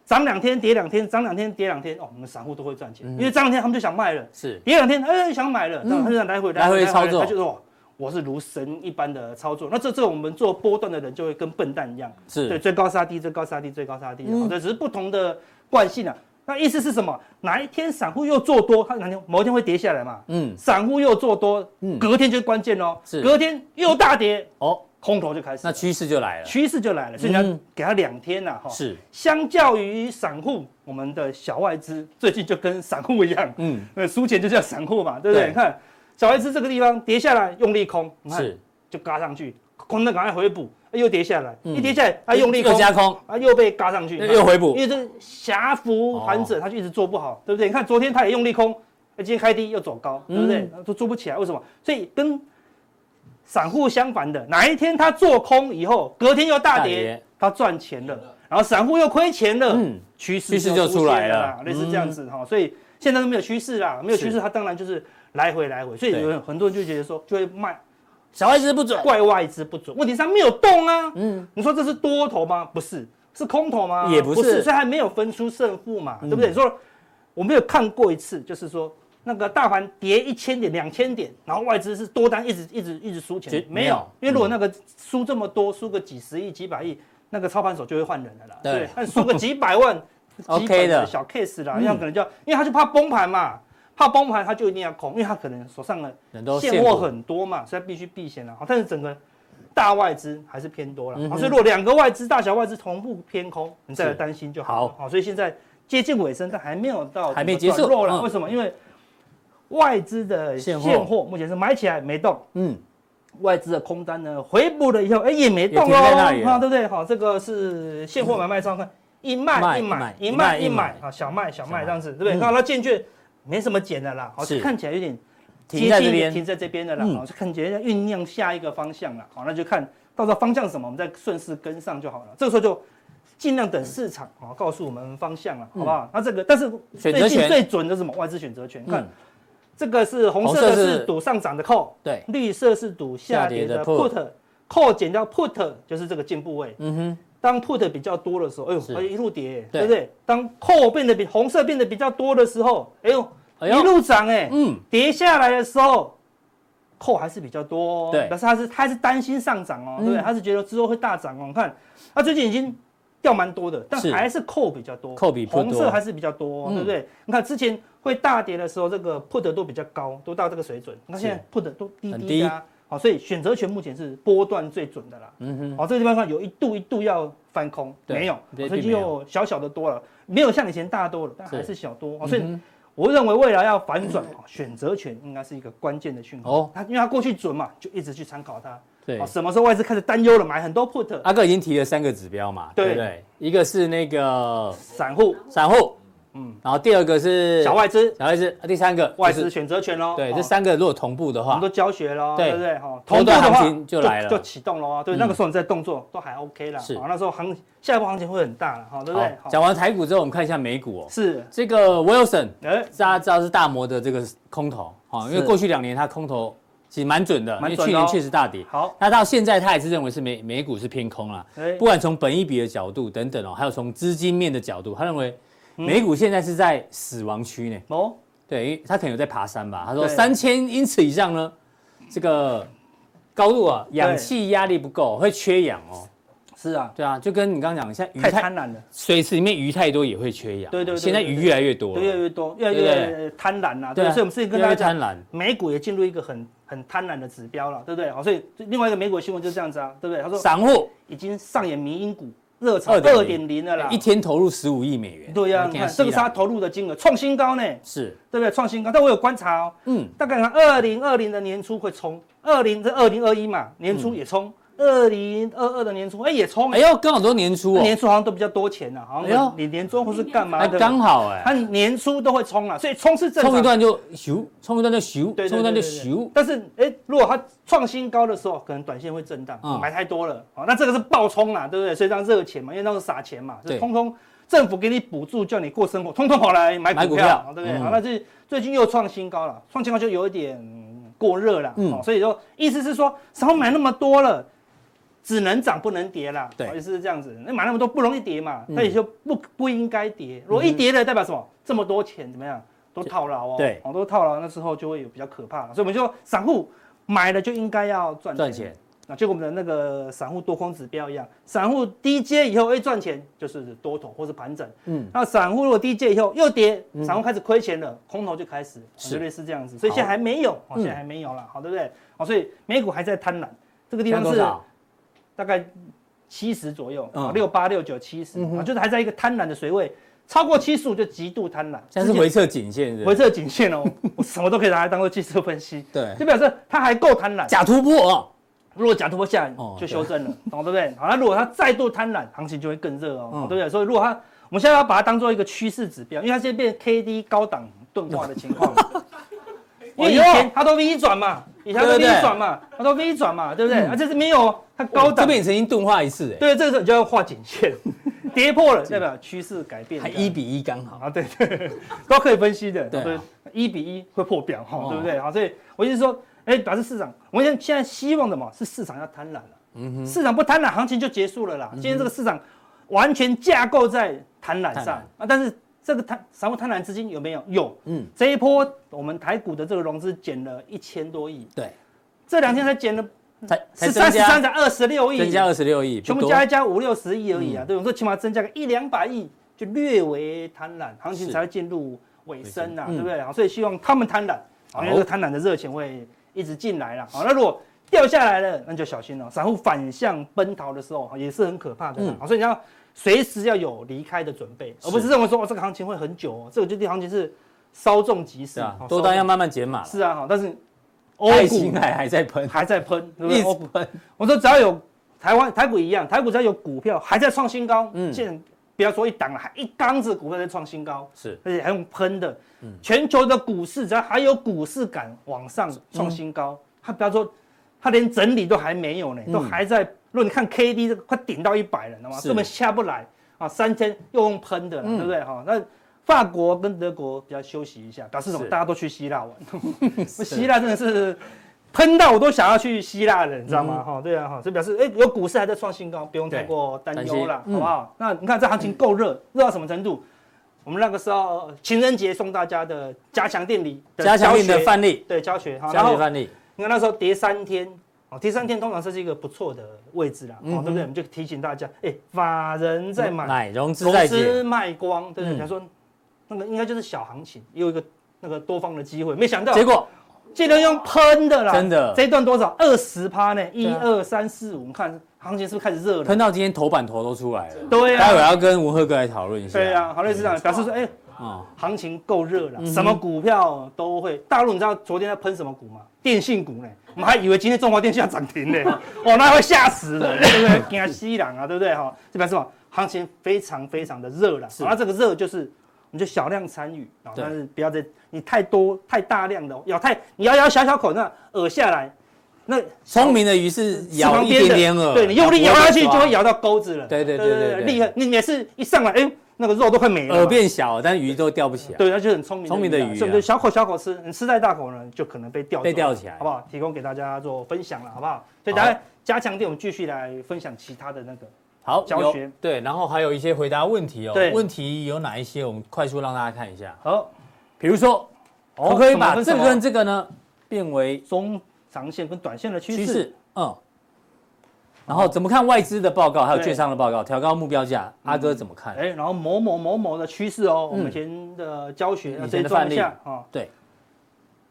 [0.07, 7.63] 涨两天跌两天，涨两天跌两天，哦，我们散户都会赚钱，因为涨两天他们就想卖了，是跌两天，哎，想买了，然后他就想来回来回操作，他就说
[8.01, 9.69] 我是如神一般的操作。
[9.71, 15.37] 那这这我们做波段的人就会跟笨蛋一样，是对，追高杀低，追高杀低，追高杀低，好的，只是不同的
[15.69, 16.17] 惯性啊。
[16.47, 17.21] 那意思是什么？
[17.43, 20.21] 哪一天散户又做多，他哪天某一天会跌下来嘛？
[20.29, 21.63] 嗯，散户又做多，
[22.01, 24.81] 隔天就关键哦，是隔天又大跌哦。
[24.99, 28.69] 空头就开始，那趋势就来了，趋势就来了，所以你要给他两天呐，哈。
[28.69, 35.49] 是，相较于散户，我们的小外资最近就跟散户一样，嗯，那输钱就叫散户嘛，对不对？
[35.49, 35.79] 你看
[36.21, 38.59] 小孩子这个地方跌下来，用力空，是，
[38.91, 47.69] 就嘎上去，空的赶快回补，又跌下来，一跌下来，啊，用力空，又加空，啊，又被嘎上去，又回补，因为这狭幅盘整，它就一直做不好，对不对？
[47.69, 48.71] 你看昨天它也用力空，
[49.17, 50.71] 今天开低又走高，对不对？
[50.85, 51.65] 都做不起来，为什么？
[51.83, 52.39] 所以跟
[53.47, 58.15] 散户相反的，哪一天他做空以后，隔天又大跌，他赚钱了，
[58.47, 67.81] 然后散户又亏钱了，嗯，趋势趋势就出来了，类似这样子哈，所以现在都没有趋势啦，没有趋势，它当然就是来回来回，所以有很多人就觉得说，就会卖
[68.33, 72.65] 小外资不准，怪外资不准，问题上没有动啊，嗯，你说这是多头吗？
[72.65, 74.07] 不是，是空头吗？
[74.11, 76.53] 也不是，所以还没有分出胜负嘛，对不对？
[76.53, 76.73] 说
[77.35, 78.95] 我没有看过一次，就是说。
[79.23, 88.59] 那个大盘跌一千点、两千点，然后外资是多单一直一直一直输钱，没有，因为如果那个输这么多，输个几十亿、几百亿，那个操盘手就会换人了啦。
[88.63, 90.03] 对，但输个几百万，
[90.49, 91.05] OK 的。
[91.05, 93.61] 小 case 啦，那可能就因为他就怕崩盘嘛，
[94.01, 96.11] 怕崩盘他就一定要空，因为他可能手上的
[96.59, 98.57] 现货很多嘛，所以他必须避险了。
[98.59, 99.15] 好，但是整个
[99.75, 104.89] 大外资还是偏多了，好，所以如果两个外资大小外资同步偏空，你再来担心就好。
[104.97, 105.55] 好，所以现在
[105.87, 107.87] 接近尾声，但还没有到还没结束。
[108.07, 108.49] 了，为什么？
[108.49, 108.73] 因为
[109.69, 112.75] 外资的现货目前是买起来没动，嗯，
[113.41, 116.87] 外资的空单呢回补了以后，哎也没动哦，啊，对不对？
[116.87, 118.89] 好，这个是现货买卖状况，
[119.21, 122.41] 一卖一买，一卖一买，啊，小卖小卖这样子，对不对？
[122.41, 123.05] 看到渐渐
[123.45, 125.19] 没什么减的啦，好像，看起来有点
[125.67, 129.83] 接近停在这边的啦，好像，看起来酝酿下一个方向了，好，那就看
[130.15, 132.35] 到时候方向什么，我们再顺势跟上就好了。
[132.37, 132.83] 这个时候就
[133.39, 136.09] 尽量等市场啊告诉我们方向了，好不好？
[136.13, 138.13] 那这个但是最近最准的是什么？
[138.15, 139.07] 外资选择权，看。
[139.77, 146.77] 这个是红色的是赌上涨的 call，对，绿色是赌下跌的 put，call 减掉 put 就是这个进步位。
[146.77, 150.11] 嗯哼，当 put 比较多的时候，哎呦，一路跌，对不对？
[150.27, 153.29] 当 call 变得比红色变得比较多的时候，哎呦，
[153.63, 156.17] 一路涨，哎，嗯，跌下来的时候
[156.99, 160.23] ，call 还是比较多，对，但是他是他是担心上涨哦，对不对？
[160.23, 161.45] 他是觉得之后会大涨哦。
[161.47, 161.75] 你看，
[162.15, 162.77] 他最近已经
[163.23, 167.09] 掉蛮多的，但还是 call 比较多，call 比红色还是比较多，对不对？
[167.25, 167.81] 你看之前。
[168.03, 170.97] 会大跌的时候，这个 put 都比较高，都到这个水准。
[171.07, 175.33] 那现在 put 都低低的，好，所以选择权目前是波段最准的啦。
[175.39, 182.27] 嗯哼，好，这个地方看有一度一度要翻空，没有，所以就小小的多了，没有像以前大多了，但还是小多。
[182.27, 182.59] 所以
[182.97, 186.51] 我认为未来要反转，选择权应该是一个关键的讯号。
[186.51, 188.77] 哦，它因为它过去准嘛，就一直去参考它。
[189.07, 191.17] 对，什么时候外资开始担忧了，买很多 put。
[191.23, 193.25] 阿哥已经提了三个指标嘛，对不对？
[193.39, 195.97] 一个是那个散户，散户。
[196.33, 200.15] 嗯，然后第二个是小外资，小外资，第三个外资选择权�咯。
[200.17, 202.79] 对，这三个如果同步的话，我们都教学喽，对不对？
[202.79, 205.03] 哈，同步的话就来了，就启动了。
[205.03, 206.79] 对，那个时候你在动作都还 OK 了。
[206.79, 209.37] 是，那时候行下一波行情会很大了，哈，对不对？
[209.49, 211.07] 讲完台股之后，我们看一下美股哦。
[211.11, 216.57] 是这个 Wilson，哎，大家知道是大摩的这个空头，哈，因为过去两年它空头
[216.89, 218.65] 其实蛮准的，因为去年确实大跌。
[218.71, 221.45] 好，那到现在他也是认为是美美股是偏空了。
[221.79, 225.37] 不管从本一比的角度等等哦，还有从资金面的角度，他认为
[225.77, 227.81] 美股现在是在死亡区呢。
[227.89, 228.15] 哦，
[228.49, 229.85] 对，他可能有在爬山吧。
[229.87, 231.53] 他说三千英尺以上呢，
[232.11, 232.67] 这个
[233.35, 236.07] 高度啊，氧气压力不够，会缺氧哦。
[236.63, 240.71] 是啊，对啊，就跟你刚刚讲，像鱼太贪婪了，水池里面鱼太多也会缺氧。
[240.71, 243.95] 对对，现在鱼越来越多，越来越多，越来越贪婪了。
[243.95, 248.11] 对，所以我们之前跟大家讲，美股也进入一个很很贪婪的指标了，对不对？
[248.11, 250.23] 好，所以另外一个美股新闻就是这样子啊，对不对？
[250.23, 255.33] 他说散户已经上演迷因股热潮二点零的啦，一天投入十五亿美元。
[255.33, 258.17] 对呀，你看这个是他投入的金额创新高呢，是。
[258.31, 258.51] 对不对？
[258.55, 264.53] 创新高，但我有观察哦，嗯，大概二零二零的年初会冲，二零这二零二一嘛，年初也冲。
[264.81, 276.31] 二零二二的年初，哎，也冲，哎呦，刚好都年初哦，年初好像都比较多钱呐，好像你年终或是干嘛的，刚好哎，他年初都会冲啊，所以冲是正常，冲一段就咻，冲一段就咻，冲一段就咻。
[276.33, 281.95] 但是哎，如果它创新高的时候，可能短线会震荡，买太多了，好那这个是暴冲啦，对不对？
[281.95, 284.15] 所以让热钱嘛，因为那是撒钱嘛，就通通
[284.49, 287.79] 政府给你补助，叫你过生活，通通跑来买股票，对不对？
[287.81, 290.59] 好，那这最近又创新高了，创新高就有一点
[291.19, 294.43] 过热了，嗯，所以说意思是说，少买那么多了。
[295.31, 297.41] 只能涨不能跌啦，对，是这样子。
[297.47, 300.43] 那买那么多不容易跌嘛，那也就不不应该跌。
[300.45, 301.49] 如果一跌了，代表什么？
[301.65, 302.61] 这么多钱怎么样？
[302.93, 305.73] 都套牢哦，对，都套牢，那时候就会有比较可怕了。
[305.73, 306.69] 所以我们就散户
[307.07, 308.75] 买了就应该要赚赚钱。
[309.07, 314.69] 那就跟我们的那个散户多空指标一样，散户低接以后会赚钱，就是多头或是盘整。
[314.87, 319.79] 嗯，那散户如果低接以后又跌，散户开始亏钱了，空头就开始，绝对是这样子。
[319.79, 321.89] 所以现在还没有，现在还没有了，好，对不对？
[322.17, 323.47] 好，所以美股还在贪婪，
[323.89, 324.45] 这个地方是。
[325.41, 325.65] 大概
[326.29, 329.91] 七十左右，六八六九七十，啊，就是还在一个贪婪的水位，
[330.29, 331.79] 超过七十五就极度贪婪。
[331.89, 333.83] 像是回撤颈线，回撤颈线哦，
[334.17, 335.83] 我什么都可以拿来当做技术分析。
[335.91, 337.47] 对，就表示它还够贪婪。
[337.47, 338.31] 假突破，
[338.75, 340.95] 如果假突破下来就修正了，懂对不对？
[340.99, 343.67] 好，那如果它再度贪婪，行情就会更热哦，对不对？
[343.71, 344.11] 所以如果它，
[344.51, 348.75] 我们现在要把它当做一个趋势指标，因为它现在变 K D 高档钝化的情况。
[349.97, 353.81] 因为以前它都 V 转嘛，以前都 V 转嘛，它都 V 转嘛，对不对？
[353.87, 354.55] 啊，这是没有。
[354.77, 355.17] 它高档。
[355.17, 357.75] 这边也曾经钝化一次，哎，对，这个时候你就要画颈线，
[358.35, 360.97] 跌破了代表趋势改变，还一比一刚好。
[360.97, 361.71] 啊，对对，
[362.09, 363.19] 都可以分析的，对，
[363.53, 365.21] 一比一会破表哈，对不对？
[365.21, 369.45] 好，所以我就是说，哎，表示市场，我们现在希望的嘛是市场要贪婪了，
[369.75, 371.71] 嗯哼，市场不贪婪，行情就结束了啦。
[371.75, 372.41] 今天这个市场
[372.89, 375.03] 完全架构在贪婪上。
[375.19, 375.55] 啊，但是
[375.91, 377.43] 这个贪散户贪婪资金有没有？
[377.49, 381.73] 有，嗯，这一波我们台股的这个融资减了一千多亿，对，
[382.29, 383.05] 这两天才减了。
[383.49, 393.21] 才十三十三才二十六亿，增加二十六亿，全部加一加五六十亿而已啊，对，我说起码增加个一两百亿，就略微贪婪，行情才会进入尾声啊，对不对？
[393.23, 394.37] 好，所以希望他们贪婪，
[394.83, 397.07] 因为这个贪婪的热情会一直进来了。
[397.11, 399.29] 好，那如果掉下来了，那就小心了。
[399.29, 402.03] 散户反向奔逃的时候，也是很可怕的。
[402.19, 402.59] 好，所以你要
[402.95, 407.33] 随时要有离开的准备，而不是认为说哦，这个行情会很久哦，这个就地行情是
[407.73, 409.85] 稍纵即逝啊，多单要慢慢减码。
[409.85, 410.57] 是啊，好，但是。
[411.23, 413.87] 爱心还还在喷，还在喷，一直喷。
[414.17, 414.81] 我说只要有
[415.21, 418.43] 台湾台股一样，台股只要有股票还在创新高，嗯，现在
[418.75, 427.31] 不要说一档了，还一缸子股票在创新高，是，而且还用喷的，嗯，全球的股市只要还有股市敢往上创新高，它不要说，
[427.81, 429.83] 它连整理都还没有呢，都还在。
[430.13, 432.21] 如果你看 K D 这个快顶到一百了，知道吗？
[432.23, 433.07] 根本下不来
[433.39, 435.23] 啊，三千又用喷的，对不对？
[435.25, 435.61] 哈，那。
[436.03, 438.45] 法国跟德国比较休息一下，表示什么？
[438.47, 439.37] 大家都去希腊玩。
[440.09, 441.17] 希腊真的是
[441.73, 443.81] 喷到我都想要去希腊了，你知道吗？
[443.85, 447.95] 哈，对啊，哈，这表示哎，有股市还在创新高，不用太过担忧了，好不好？
[447.97, 450.03] 那你看这行情够热，热到什么程度？
[450.65, 456.29] 我们那个时候情人节送大家的加强电力加强錠的范例，对，教学哈，教学范例。
[456.61, 457.67] 你看那时候跌三天，
[458.11, 459.63] 哦，跌三天通常是一个不错的
[459.95, 460.83] 位置啦，哦，对不对？
[460.83, 465.39] 我们就提醒大家，哎，法人在买，买融资在减，卖光，对不对？
[465.39, 465.61] 他说。
[466.33, 467.83] 那个应该就是小行情，有一个
[468.21, 469.89] 那个多方的机会，没想到结果
[470.33, 471.53] 竟然用喷的啦！
[471.53, 472.55] 真的，这一段多少？
[472.57, 473.45] 二十趴呢？
[473.53, 476.05] 一二三四五，我们看行情是不是开始热了？
[476.05, 477.55] 喷到今天头版头都出来了。
[477.69, 479.59] 对啊，待会要跟吴赫哥来讨论一下。
[479.59, 480.89] 对啊，好类似这样表示说，哎，
[481.57, 484.19] 行情够热了，什么股票都会。
[484.29, 485.81] 大陆你知道昨天在喷什么股吗？
[486.03, 486.69] 电信股呢？
[486.95, 488.59] 我们还以为今天中华电信要涨停呢，
[489.05, 490.63] 哦，那会吓死人，对不对？
[490.71, 491.75] 惊死人啊，对不对？
[491.75, 492.47] 哈，这表示什么？
[492.71, 494.49] 行情非常非常的热了。
[494.61, 495.51] 那这个热就是。
[495.93, 501.93] 你就小量参与啊，但是不要再你太多太大量的咬太，你咬咬小小口，那咬下来，
[502.47, 506.87] 那聪明的鱼是咬一点点饵，对，你用力咬下去就会咬到钩子了。
[506.87, 507.93] 对对对对，厉害！
[507.97, 511.79] 你每次一上来，哎，那个肉都快没了，饵变小，但是鱼都钓不起来。
[511.79, 513.23] 对，它就很聪明，聪明的鱼，对不对？
[513.23, 516.47] 小口小口吃，你吃太大口呢，就可能被钓被钓起来，好不好？
[516.51, 518.23] 提供给大家做分享了，好不好？
[518.45, 521.27] 所以大家加强点，我们继续来分享其他的那个
[521.63, 522.31] 好教学。
[522.39, 524.13] 对，然后还有一些回答问题哦。
[524.13, 525.43] 对，问题有哪一些？
[525.43, 526.77] 我们快速让大家看一下。
[526.83, 527.11] 好，
[527.59, 528.07] 比如说，
[528.55, 530.07] 可不可以把这个跟这个呢
[530.51, 533.15] 变为中长线跟短线的趋势？
[533.37, 533.57] 嗯。
[534.91, 538.75] 然后怎么看外资的报告，还有券商的报告，调高目标价，阿哥怎么看？
[538.75, 543.49] 哎，然后某某某某的趋势哦，我们以前的教学以前的范例啊，对，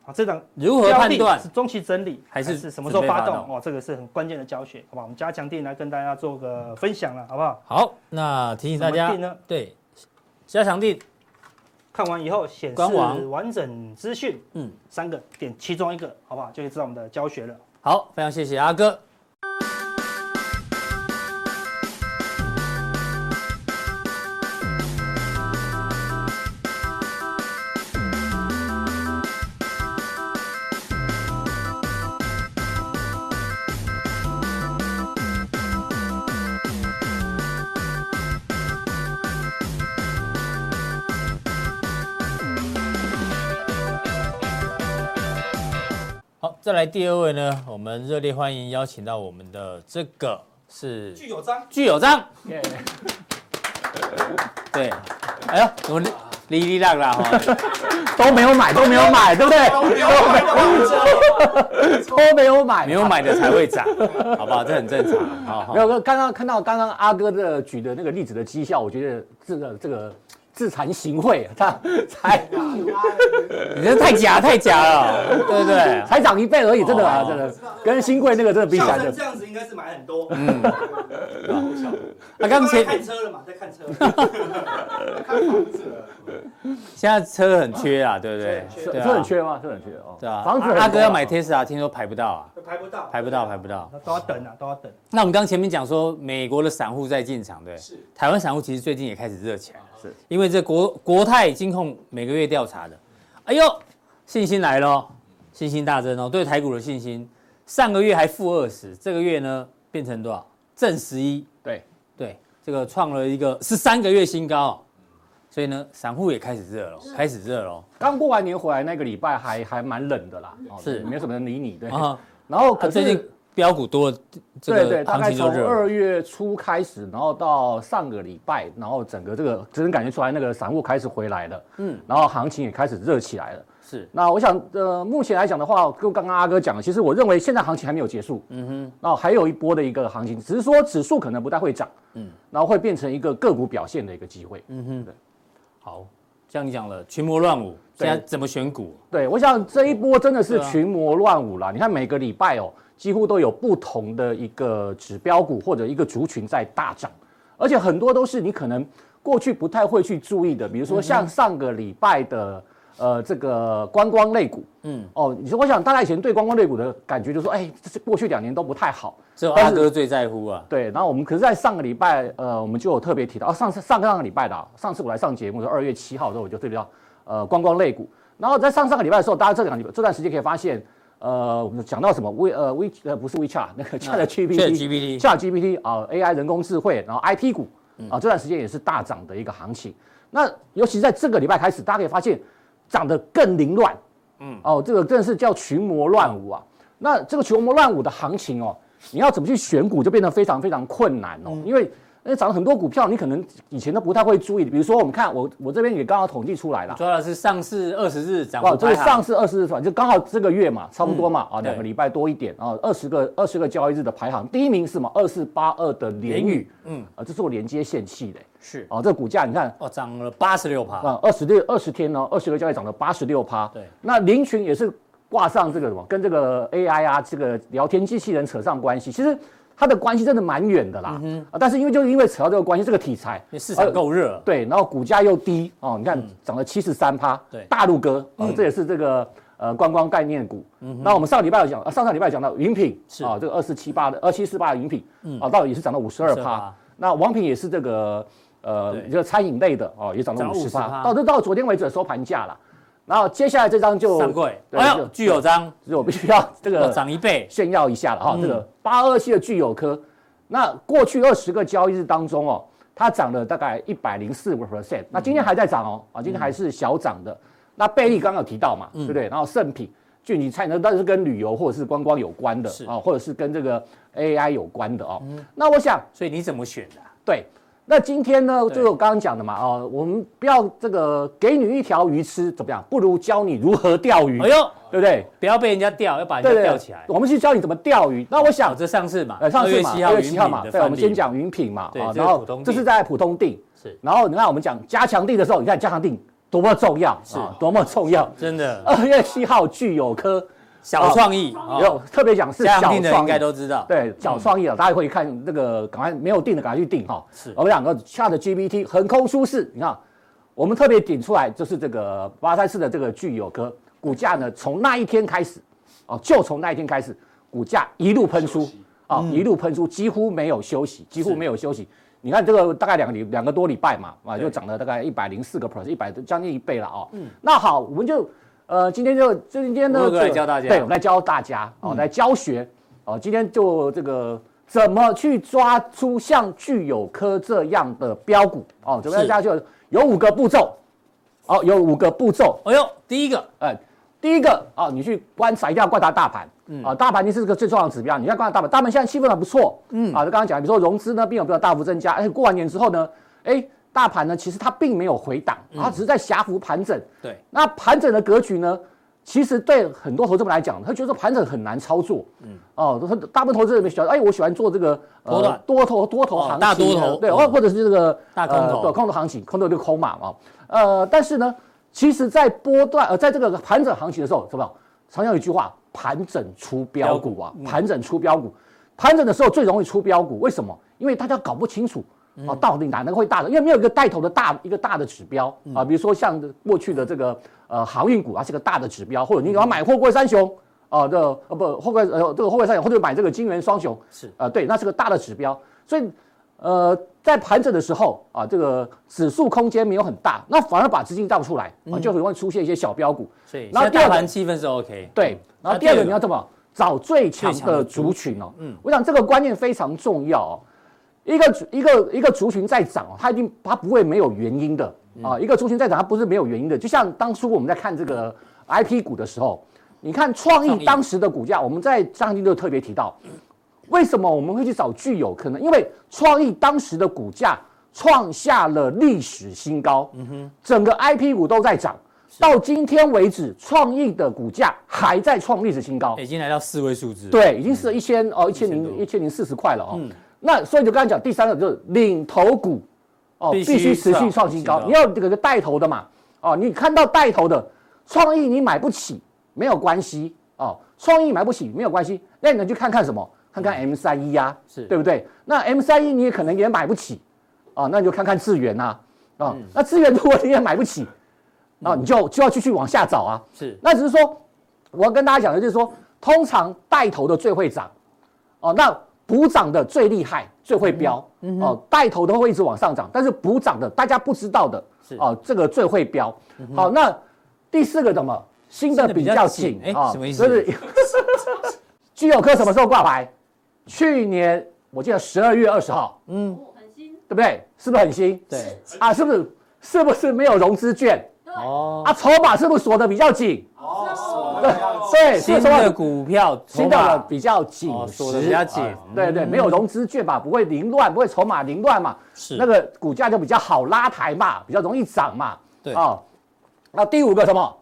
[0.06, 3.36] 好，这档如何判断是中期整理还是是什么时候发动？
[3.36, 5.02] 哦，这个是很关键的教学，好吧？
[5.02, 7.62] 我们加强定来跟大家做个分享了，好不好？
[7.65, 9.13] 好，那提醒大家，
[9.45, 9.75] 对，
[10.47, 10.97] 加强定
[11.91, 16.49] 看完以后显示完整资讯，嗯，三个点其中一个，好不好？
[16.52, 17.54] 就可以知道我们的教学了。
[17.82, 18.97] 好，非常谢谢阿哥。
[46.70, 52.24] 再来第二位呢，我们热烈欢迎邀请到我们的这个是具有章，具有章，
[54.72, 54.88] 对，
[55.48, 56.00] 哎呀，我
[56.50, 57.40] 哩哩啦啦哈，
[58.16, 59.68] 都没有买，都没有买，对不对？
[59.68, 60.42] 都没有买，
[62.06, 63.84] 都没有买，没有买的才会涨，
[64.38, 64.64] 好不好？
[64.64, 65.20] 这很正常。
[65.48, 70.14] 好，没有，刚刚看到刚刚阿哥的举的那个例子的绩效，我觉得这个这个。
[70.60, 76.06] 自惭形秽， 他才，你这太假太假了， 对不对？
[76.06, 80.28] 才涨一倍而已，真的啊，真的，跟新贵那个真的比起来，这样子应该是买很多。
[80.32, 80.62] 嗯，
[82.43, 83.86] 啊刚才看车了嘛，在看车，
[85.26, 86.06] 看房子了。
[86.93, 88.67] 现在车很缺啊，对不对？
[89.02, 89.58] 车很缺吗？
[89.63, 90.17] 车很缺哦。
[90.19, 94.91] 对啊，房子阿哥要买 Tesla，听说排不到啊，排不到，排不到，排不到，都要等啊，都要等。
[95.12, 97.98] 那我们刚前面讲说，美国的散户在进场，对，是。
[98.13, 99.80] 台湾散户其实最近也开始热起来。
[100.02, 100.14] 是。
[100.28, 103.00] 因为这国国泰金控每个月调查的，
[103.46, 103.64] 哎呦，
[104.26, 105.08] 信心来了，
[105.52, 107.28] 信心大增哦，对台股的信心，
[107.66, 110.46] 上个月还负二十，这个月呢变成多少？
[110.76, 111.84] 正十一，对。
[112.18, 114.84] 对，这个创了一个十三个月新高，
[115.50, 117.84] 所以呢，散户也开始热了，开始热了。
[117.98, 121.00] 刚过完年回来那个礼拜还还蛮冷的啦，是。
[121.02, 121.90] 没有什么人理你，对。
[122.48, 123.32] 然后可是。
[123.56, 124.12] 标股多，
[124.64, 133.66] 对对，大概从二月初开始，然后到上个礼拜，然后整个这个只能感觉出来，那个散户开始回来了，嗯，然后行情也开始热起来了。
[133.82, 145.14] 是，那我想，呃，目前来讲的话，跟刚刚阿哥讲的，其实我认为现在行情还没有结束，嗯哼，然后还有一波的一个行情，只是说指数可能不太会涨，嗯，然后会变成一个个股表现的一个机会，嗯哼，对，
[145.82, 146.06] 好，
[146.48, 148.96] 像你讲了群魔乱舞，现在怎么选股？
[149.10, 152.72] 对，我想这一波真的是群魔乱舞啦，你看每个礼拜哦。
[153.00, 157.10] 几乎都有不同的一个指标股或者一个族群在大涨，
[157.56, 158.86] 而且很多都是你可能
[159.24, 162.64] 过去不太会去注意的，比如说像上个礼拜的
[162.98, 165.08] 呃这个观光类股，嗯。
[165.14, 170.62] 哦，你说我想大家以前对观光类股的感觉就是说，哎，这是过去两年都不太好，只有阿哥最在乎啊。
[170.68, 176.90] 对，然后我们可是在上个礼拜，呃，我们就有特别提到，哦，上次上上个礼拜的，上次我来上节目是二月七号的时候，我就对到
[177.24, 180.86] 呃观光类股，然后在上上个礼拜的时候，大家这两这段时间可以发现。
[181.20, 187.68] 呃，我们讲到什么 We 呃 We 呃不是 WeChat 那个 Chat GPT Chat GPT 啊 AI 人工智慧，然后 IP 股
[188.10, 189.94] 啊这段时间也是大涨的一个行情。
[190.32, 192.40] 那尤其在这个礼拜开始，大家可以发现
[192.88, 193.98] 涨得更凌乱，
[194.40, 196.64] 嗯哦，这个真的是叫群魔乱舞啊。
[196.98, 198.76] 那这个群魔乱舞的行情哦，
[199.12, 201.92] 你要怎么去选股就变得非常非常困难哦，因为。
[202.24, 204.66] 那涨了很多股票，你可能以前都不太会注意。
[204.66, 208.80] 比如说，我们看我我这边也刚好统计出来了，主要是上市二十日涨幅排行。
[208.80, 215.10] 这个上市二十日算就刚好这个月嘛，差不多嘛，啊，两个礼拜多一点啊，二十个二十个交易日的排行，第一名是什么？
[215.16, 223.68] 二四八二的联宇，嗯，啊，这是我连接线器的，是啊，这个股价你看哦，涨了八十六趴啊，二十六二十天呢，二十个交易涨了八十六趴。
[223.74, 224.92] 对，那林群也是
[225.30, 229.38] 挂上这个什么，跟这个 AI 啊，这个聊天机器人扯上关系，其实。
[229.80, 240.65] 它的关系真的蛮远的啦，嗯、啊，但是因为就是因为扯到这个关系，这个题材，市场够热，对，然后股价又低哦，你看涨了七十三趴，对，大陆哥这也是这个呃观光概念股。
[240.82, 243.24] 嗯，那我们上礼拜有讲，啊，上上礼拜讲到云品是。
[243.24, 246.74] 啊，这个二四七八的二七四八的云品，嗯，啊，到底也是涨到五十二趴。
[246.98, 248.28] 那王品也是这个
[248.62, 251.02] 呃一个餐饮类的哦，也涨到五十趴。
[251.02, 252.58] 到这到昨天为止的收盘价了。
[253.10, 258.38] 然后接下来这张就上柜，哎呦，聚友章，是我必须要 这个涨一倍炫耀一下了哈。
[258.40, 260.00] 这个八二七的聚友科，
[260.48, 267.36] 那过去二十个交易日当中哦，它涨了大概一百零四个 percent，那今天还在涨哦，啊，今天还是小涨的。
[267.74, 269.28] 那贝利刚刚有提到嘛，对不对？
[269.28, 269.92] 然后圣品、
[270.24, 273.84] 俊吉菜呢，都是跟旅游或者是观光有关的啊，或者是跟这个
[274.16, 275.20] AI 有关的哦。
[275.56, 277.02] 那我想，所以你怎么选的？
[277.26, 277.44] 对。
[277.92, 282.85] 那今天呢，就是我刚刚讲的嘛，哦，我们不要这个给你一条鱼吃怎么样？
[282.87, 284.40] 不如教你如何钓鱼。
[284.44, 284.56] 哎呦，
[284.92, 285.25] 对不对？
[285.40, 287.04] 不要被人家钓，要把人家钓起来。
[287.08, 288.27] 我们去教你怎么钓鱼。
[288.29, 293.98] 那我想，这上次嘛，上次嘛，二月七号嘛，对，我们先讲云品嘛，然后这是在普通定，是。
[294.04, 296.15] 然后你看我们讲加强定的时候，你看加强定
[296.52, 298.83] 多么重要，是多么重要，真的。
[298.85, 300.46] 二月七号具有科。
[300.82, 303.86] 小创意有特别讲是小创意的，应该都知道。
[303.88, 307.23] 对，小创意啊，大家可以看那个，赶快没有定的赶快去定哈。
[307.32, 309.96] 是，我们两个 ChatGPT 横空出世，你看，
[310.56, 315.60] 我们特别点出来就是这个八三四的这个聚友科股价呢，从那一天开始，
[316.06, 317.15] 哦，就从那一天开始，
[317.52, 318.67] 股价一路喷出，
[319.08, 321.88] 啊，一路喷出，几乎没有休息，几乎没有休息。
[322.21, 327.08] 你看这个大概两个礼两个多礼拜嘛，啊，就涨了大概一百零四个 percent，一百将近一倍了哦。
[327.12, 328.27] 嗯，那好，我们就。
[328.70, 332.70] 呃，今天就今天呢，来教大家，对，我们来教大家哦，来教学
[333.04, 333.17] 哦。
[333.20, 339.00] 今天就这个怎么去抓出像聚友科这样的标股哦？
[339.02, 339.42] 怎么样？
[339.42, 339.60] 就
[339.90, 340.72] 有五个步骤
[341.48, 342.60] 哦，有五个步骤。
[342.65, 343.76] 哎呦，第一个，哎，
[344.22, 353.10] 第一个啊，你去观察，一定要观察大盘，嗯啊，大盘你是个最重要的指标，你要观察大盘，大盘现在气氛还不错，嗯啊，就刚刚讲，比如说融资呢并没有大幅增加，而且过完年之后呢，
[353.46, 353.67] 哎。
[354.00, 356.97] 大盘呢，其实它并没有回档，它只是在狭幅盘整。
[357.21, 358.79] 对，那盘整的格局呢，
[359.25, 362.23] 其实对很多投资人来讲，他觉得盘整很难操作。
[362.43, 362.97] 嗯，哦，
[363.33, 370.33] 大部分投资人喜欢，哎，我喜欢做这个呃多头多头行情，大多头，对，或或者是这个大空头，对，空头行情，空头就空嘛啊。
[370.67, 371.54] 呃，但是呢，
[371.91, 374.63] 其实，在波段呃，在这个盘整行情的时候，怎么？
[375.10, 378.54] 常常有一句话，盘整出标股啊，盘整出标股，
[378.95, 380.73] 盘整的时候最容易出标股，为什么？
[380.97, 382.02] 因为大家搞不清楚。
[382.48, 383.50] 啊，到底哪能会大的？
[383.50, 387.37] 因为没有一个带头的大一个大的指标啊，比如说像过去的这个
[387.67, 390.50] 呃航运股啊，是个大的指标，或者你要买货柜三雄
[390.87, 395.60] 啊，这呃不货柜呃这个货柜三雄，或者买这个金元双雄是啊，对，那是个大的指标。
[395.85, 396.10] 所以
[396.58, 403.29] 呃在盘整的时候啊，这个指数空间没有很大，那反而把资金倒出来啊，就很容易出现一些小标股。
[403.46, 405.10] 所以，然后大盘气氛是 OK。
[405.13, 408.54] 对，然后第二个你要怎么找最强的族群哦？
[408.60, 410.56] 嗯，我想这个观念非常重要哦。
[411.30, 415.40] 一个一个一个族群在涨，它一定它不会没有原因的啊！
[415.40, 416.75] 一个族群在涨，它不是没有原因的。
[416.75, 418.36] 就像当初我们在看这个
[418.67, 419.63] IP 股的时候，
[420.02, 423.15] 你看创意当时的股价，我们在上集就特别提到，
[423.90, 425.62] 为什么我们会去找具有可能？
[425.62, 427.60] 因为创意当时的股价
[427.94, 431.96] 创下了历史新高，嗯哼，整个 IP 股都在涨，
[432.40, 440.00] 到今天为止，创意的股价还在创历史新高，已经来到四位数字，对，已经是一千哦，一千零一千零四十块了哦。
[440.40, 442.81] 那所以就刚才讲第三个就是领头股，
[443.40, 444.81] 哦，必须持续创新高。
[444.85, 446.06] 你要这个带头的嘛，
[446.40, 447.65] 哦，你看到带头的
[448.08, 449.21] 创意你买不起
[449.54, 453.29] 没有关系哦，创意买不起没有关系，那你能去看看什么？
[453.52, 455.27] 看看 M 三一呀，是对不对？
[455.44, 457.19] 那 M 三一你也可能也买不起，
[457.73, 458.98] 哦，那你就看看智源呐，
[459.37, 461.06] 啊，那智源如果你也买不起，
[461.83, 463.42] 啊，你就就要继续往下找啊。
[463.54, 464.42] 是，那只是说
[464.92, 467.92] 我要跟大家讲的就是说，通常带头的最会涨，
[468.62, 468.98] 哦，那。
[469.30, 476.36] 补涨的最厉害，最会飙，嗯、哦，带头都会一直往上涨，但是补涨的大家不知道的，是哦，这个最会飙。
[476.75, 477.15] 好，那
[477.69, 478.44] 第四个怎么？
[478.67, 480.48] 新的比较紧，啊，哦、什么意思？
[480.48, 480.77] 就是
[482.15, 483.32] 聚友科什么时候挂牌？
[483.86, 487.63] 去年我记得十二月二十号，嗯，很新，对不对？
[487.77, 488.44] 是不是很新？
[488.50, 489.56] 对，啊，是不是？
[489.82, 491.23] 是不是没有融资券？
[491.46, 493.65] 哦，啊，筹码是不是锁的比较紧？
[493.80, 494.69] 哦，对，
[495.40, 498.84] 新的股票，新的比较紧，锁得比较紧，
[499.16, 502.56] 对对，没有融资券嘛，不会凌乱，不会筹码凌乱嘛，是。
[502.58, 505.94] 那个股价就比较好拉抬嘛，比较容易涨嘛，对。
[505.94, 506.20] 啊。
[506.92, 507.78] 那第五个什么，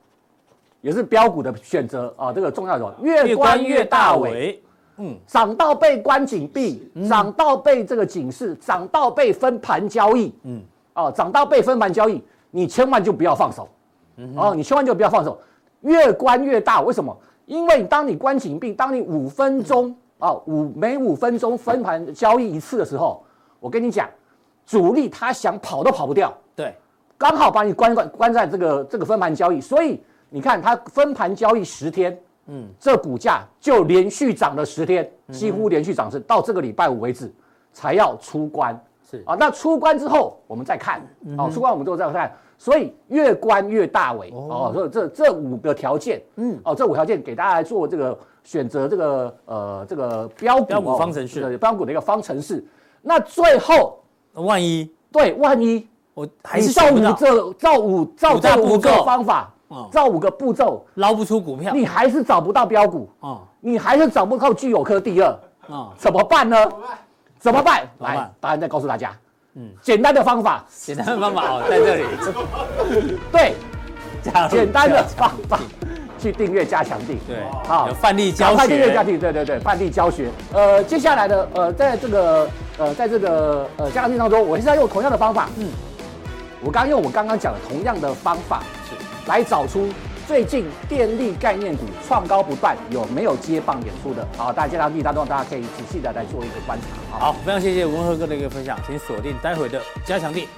[0.81, 4.61] 也是标股的选择啊，这个重要的，越关越大尾，
[4.97, 10.61] 嗯，涨到被关紧闭，涨到被这个警示，涨到被分盘交易，嗯，
[10.93, 12.23] 哦，涨到被分盘交易。
[12.49, 13.69] 你千万就不要放手，
[14.35, 15.37] 哦，你千万就不要放手，
[15.81, 16.81] 越关越大。
[16.81, 17.15] 为什么？
[17.45, 23.23] 因为当你关紧闭，当你五分钟啊五每五分钟分盘交易一次的时候，
[23.59, 24.09] 我跟你讲，
[24.65, 26.33] 主力他想跑都跑不掉。
[26.55, 26.75] 对，
[27.17, 37.33] 刚好把你关关关在这个这个分盘交易，所以你看他分盘交易十天，嗯，这股价就连续涨了十天，几乎连续涨是到这个礼拜五为止
[37.71, 38.77] 才要出关。
[39.09, 39.23] 是。
[39.25, 41.01] 啊，那出关之后我们再看，
[41.37, 52.65] 哦，出关我们之后再看，所以越关越大尾哦，所以这这五个条件，嗯，哦，这五条件给大家来做这个选择，这个呃这个标股标股方程式，标股的一个方程式。
[53.01, 53.99] 那最后，
[54.33, 59.53] 万一对，万一我还是照五这照五照这五个方法，
[59.91, 65.29] 照五个步骤捞不出股票，你还是找不到标股，哦，你还是找不到聚友科第二，
[65.69, 66.57] 啊，怎么办呢？
[67.47, 67.89] 怎么办？
[67.99, 69.09] 来，答案再告诉大家。
[69.55, 72.03] 嗯，简单的方法，简单的方法哦，在这里。
[73.31, 73.55] 对，
[74.49, 75.61] 简单的方法，
[76.19, 77.17] 去订阅加强定。
[77.25, 78.67] 对，好，有范例教学。
[78.67, 80.29] 订阅加强錠，对对对，范例教学。
[80.51, 85.47] 呃，接下来的呃，在这个呃，在这个呃加强錠当中，我还是要用同样的方法。
[85.55, 85.69] 嗯，
[86.61, 89.87] 我刚用我刚刚讲的同样的方法，是来找出。
[90.27, 94.27] 最近电力概念股创高不断，有没有接棒演出的？
[94.35, 97.17] 好，大家接到地当中，大家可以仔细的来做一个观察。
[97.17, 100.49] 好，非常谢谢文和哥的一个分享，请锁定待会的加强地。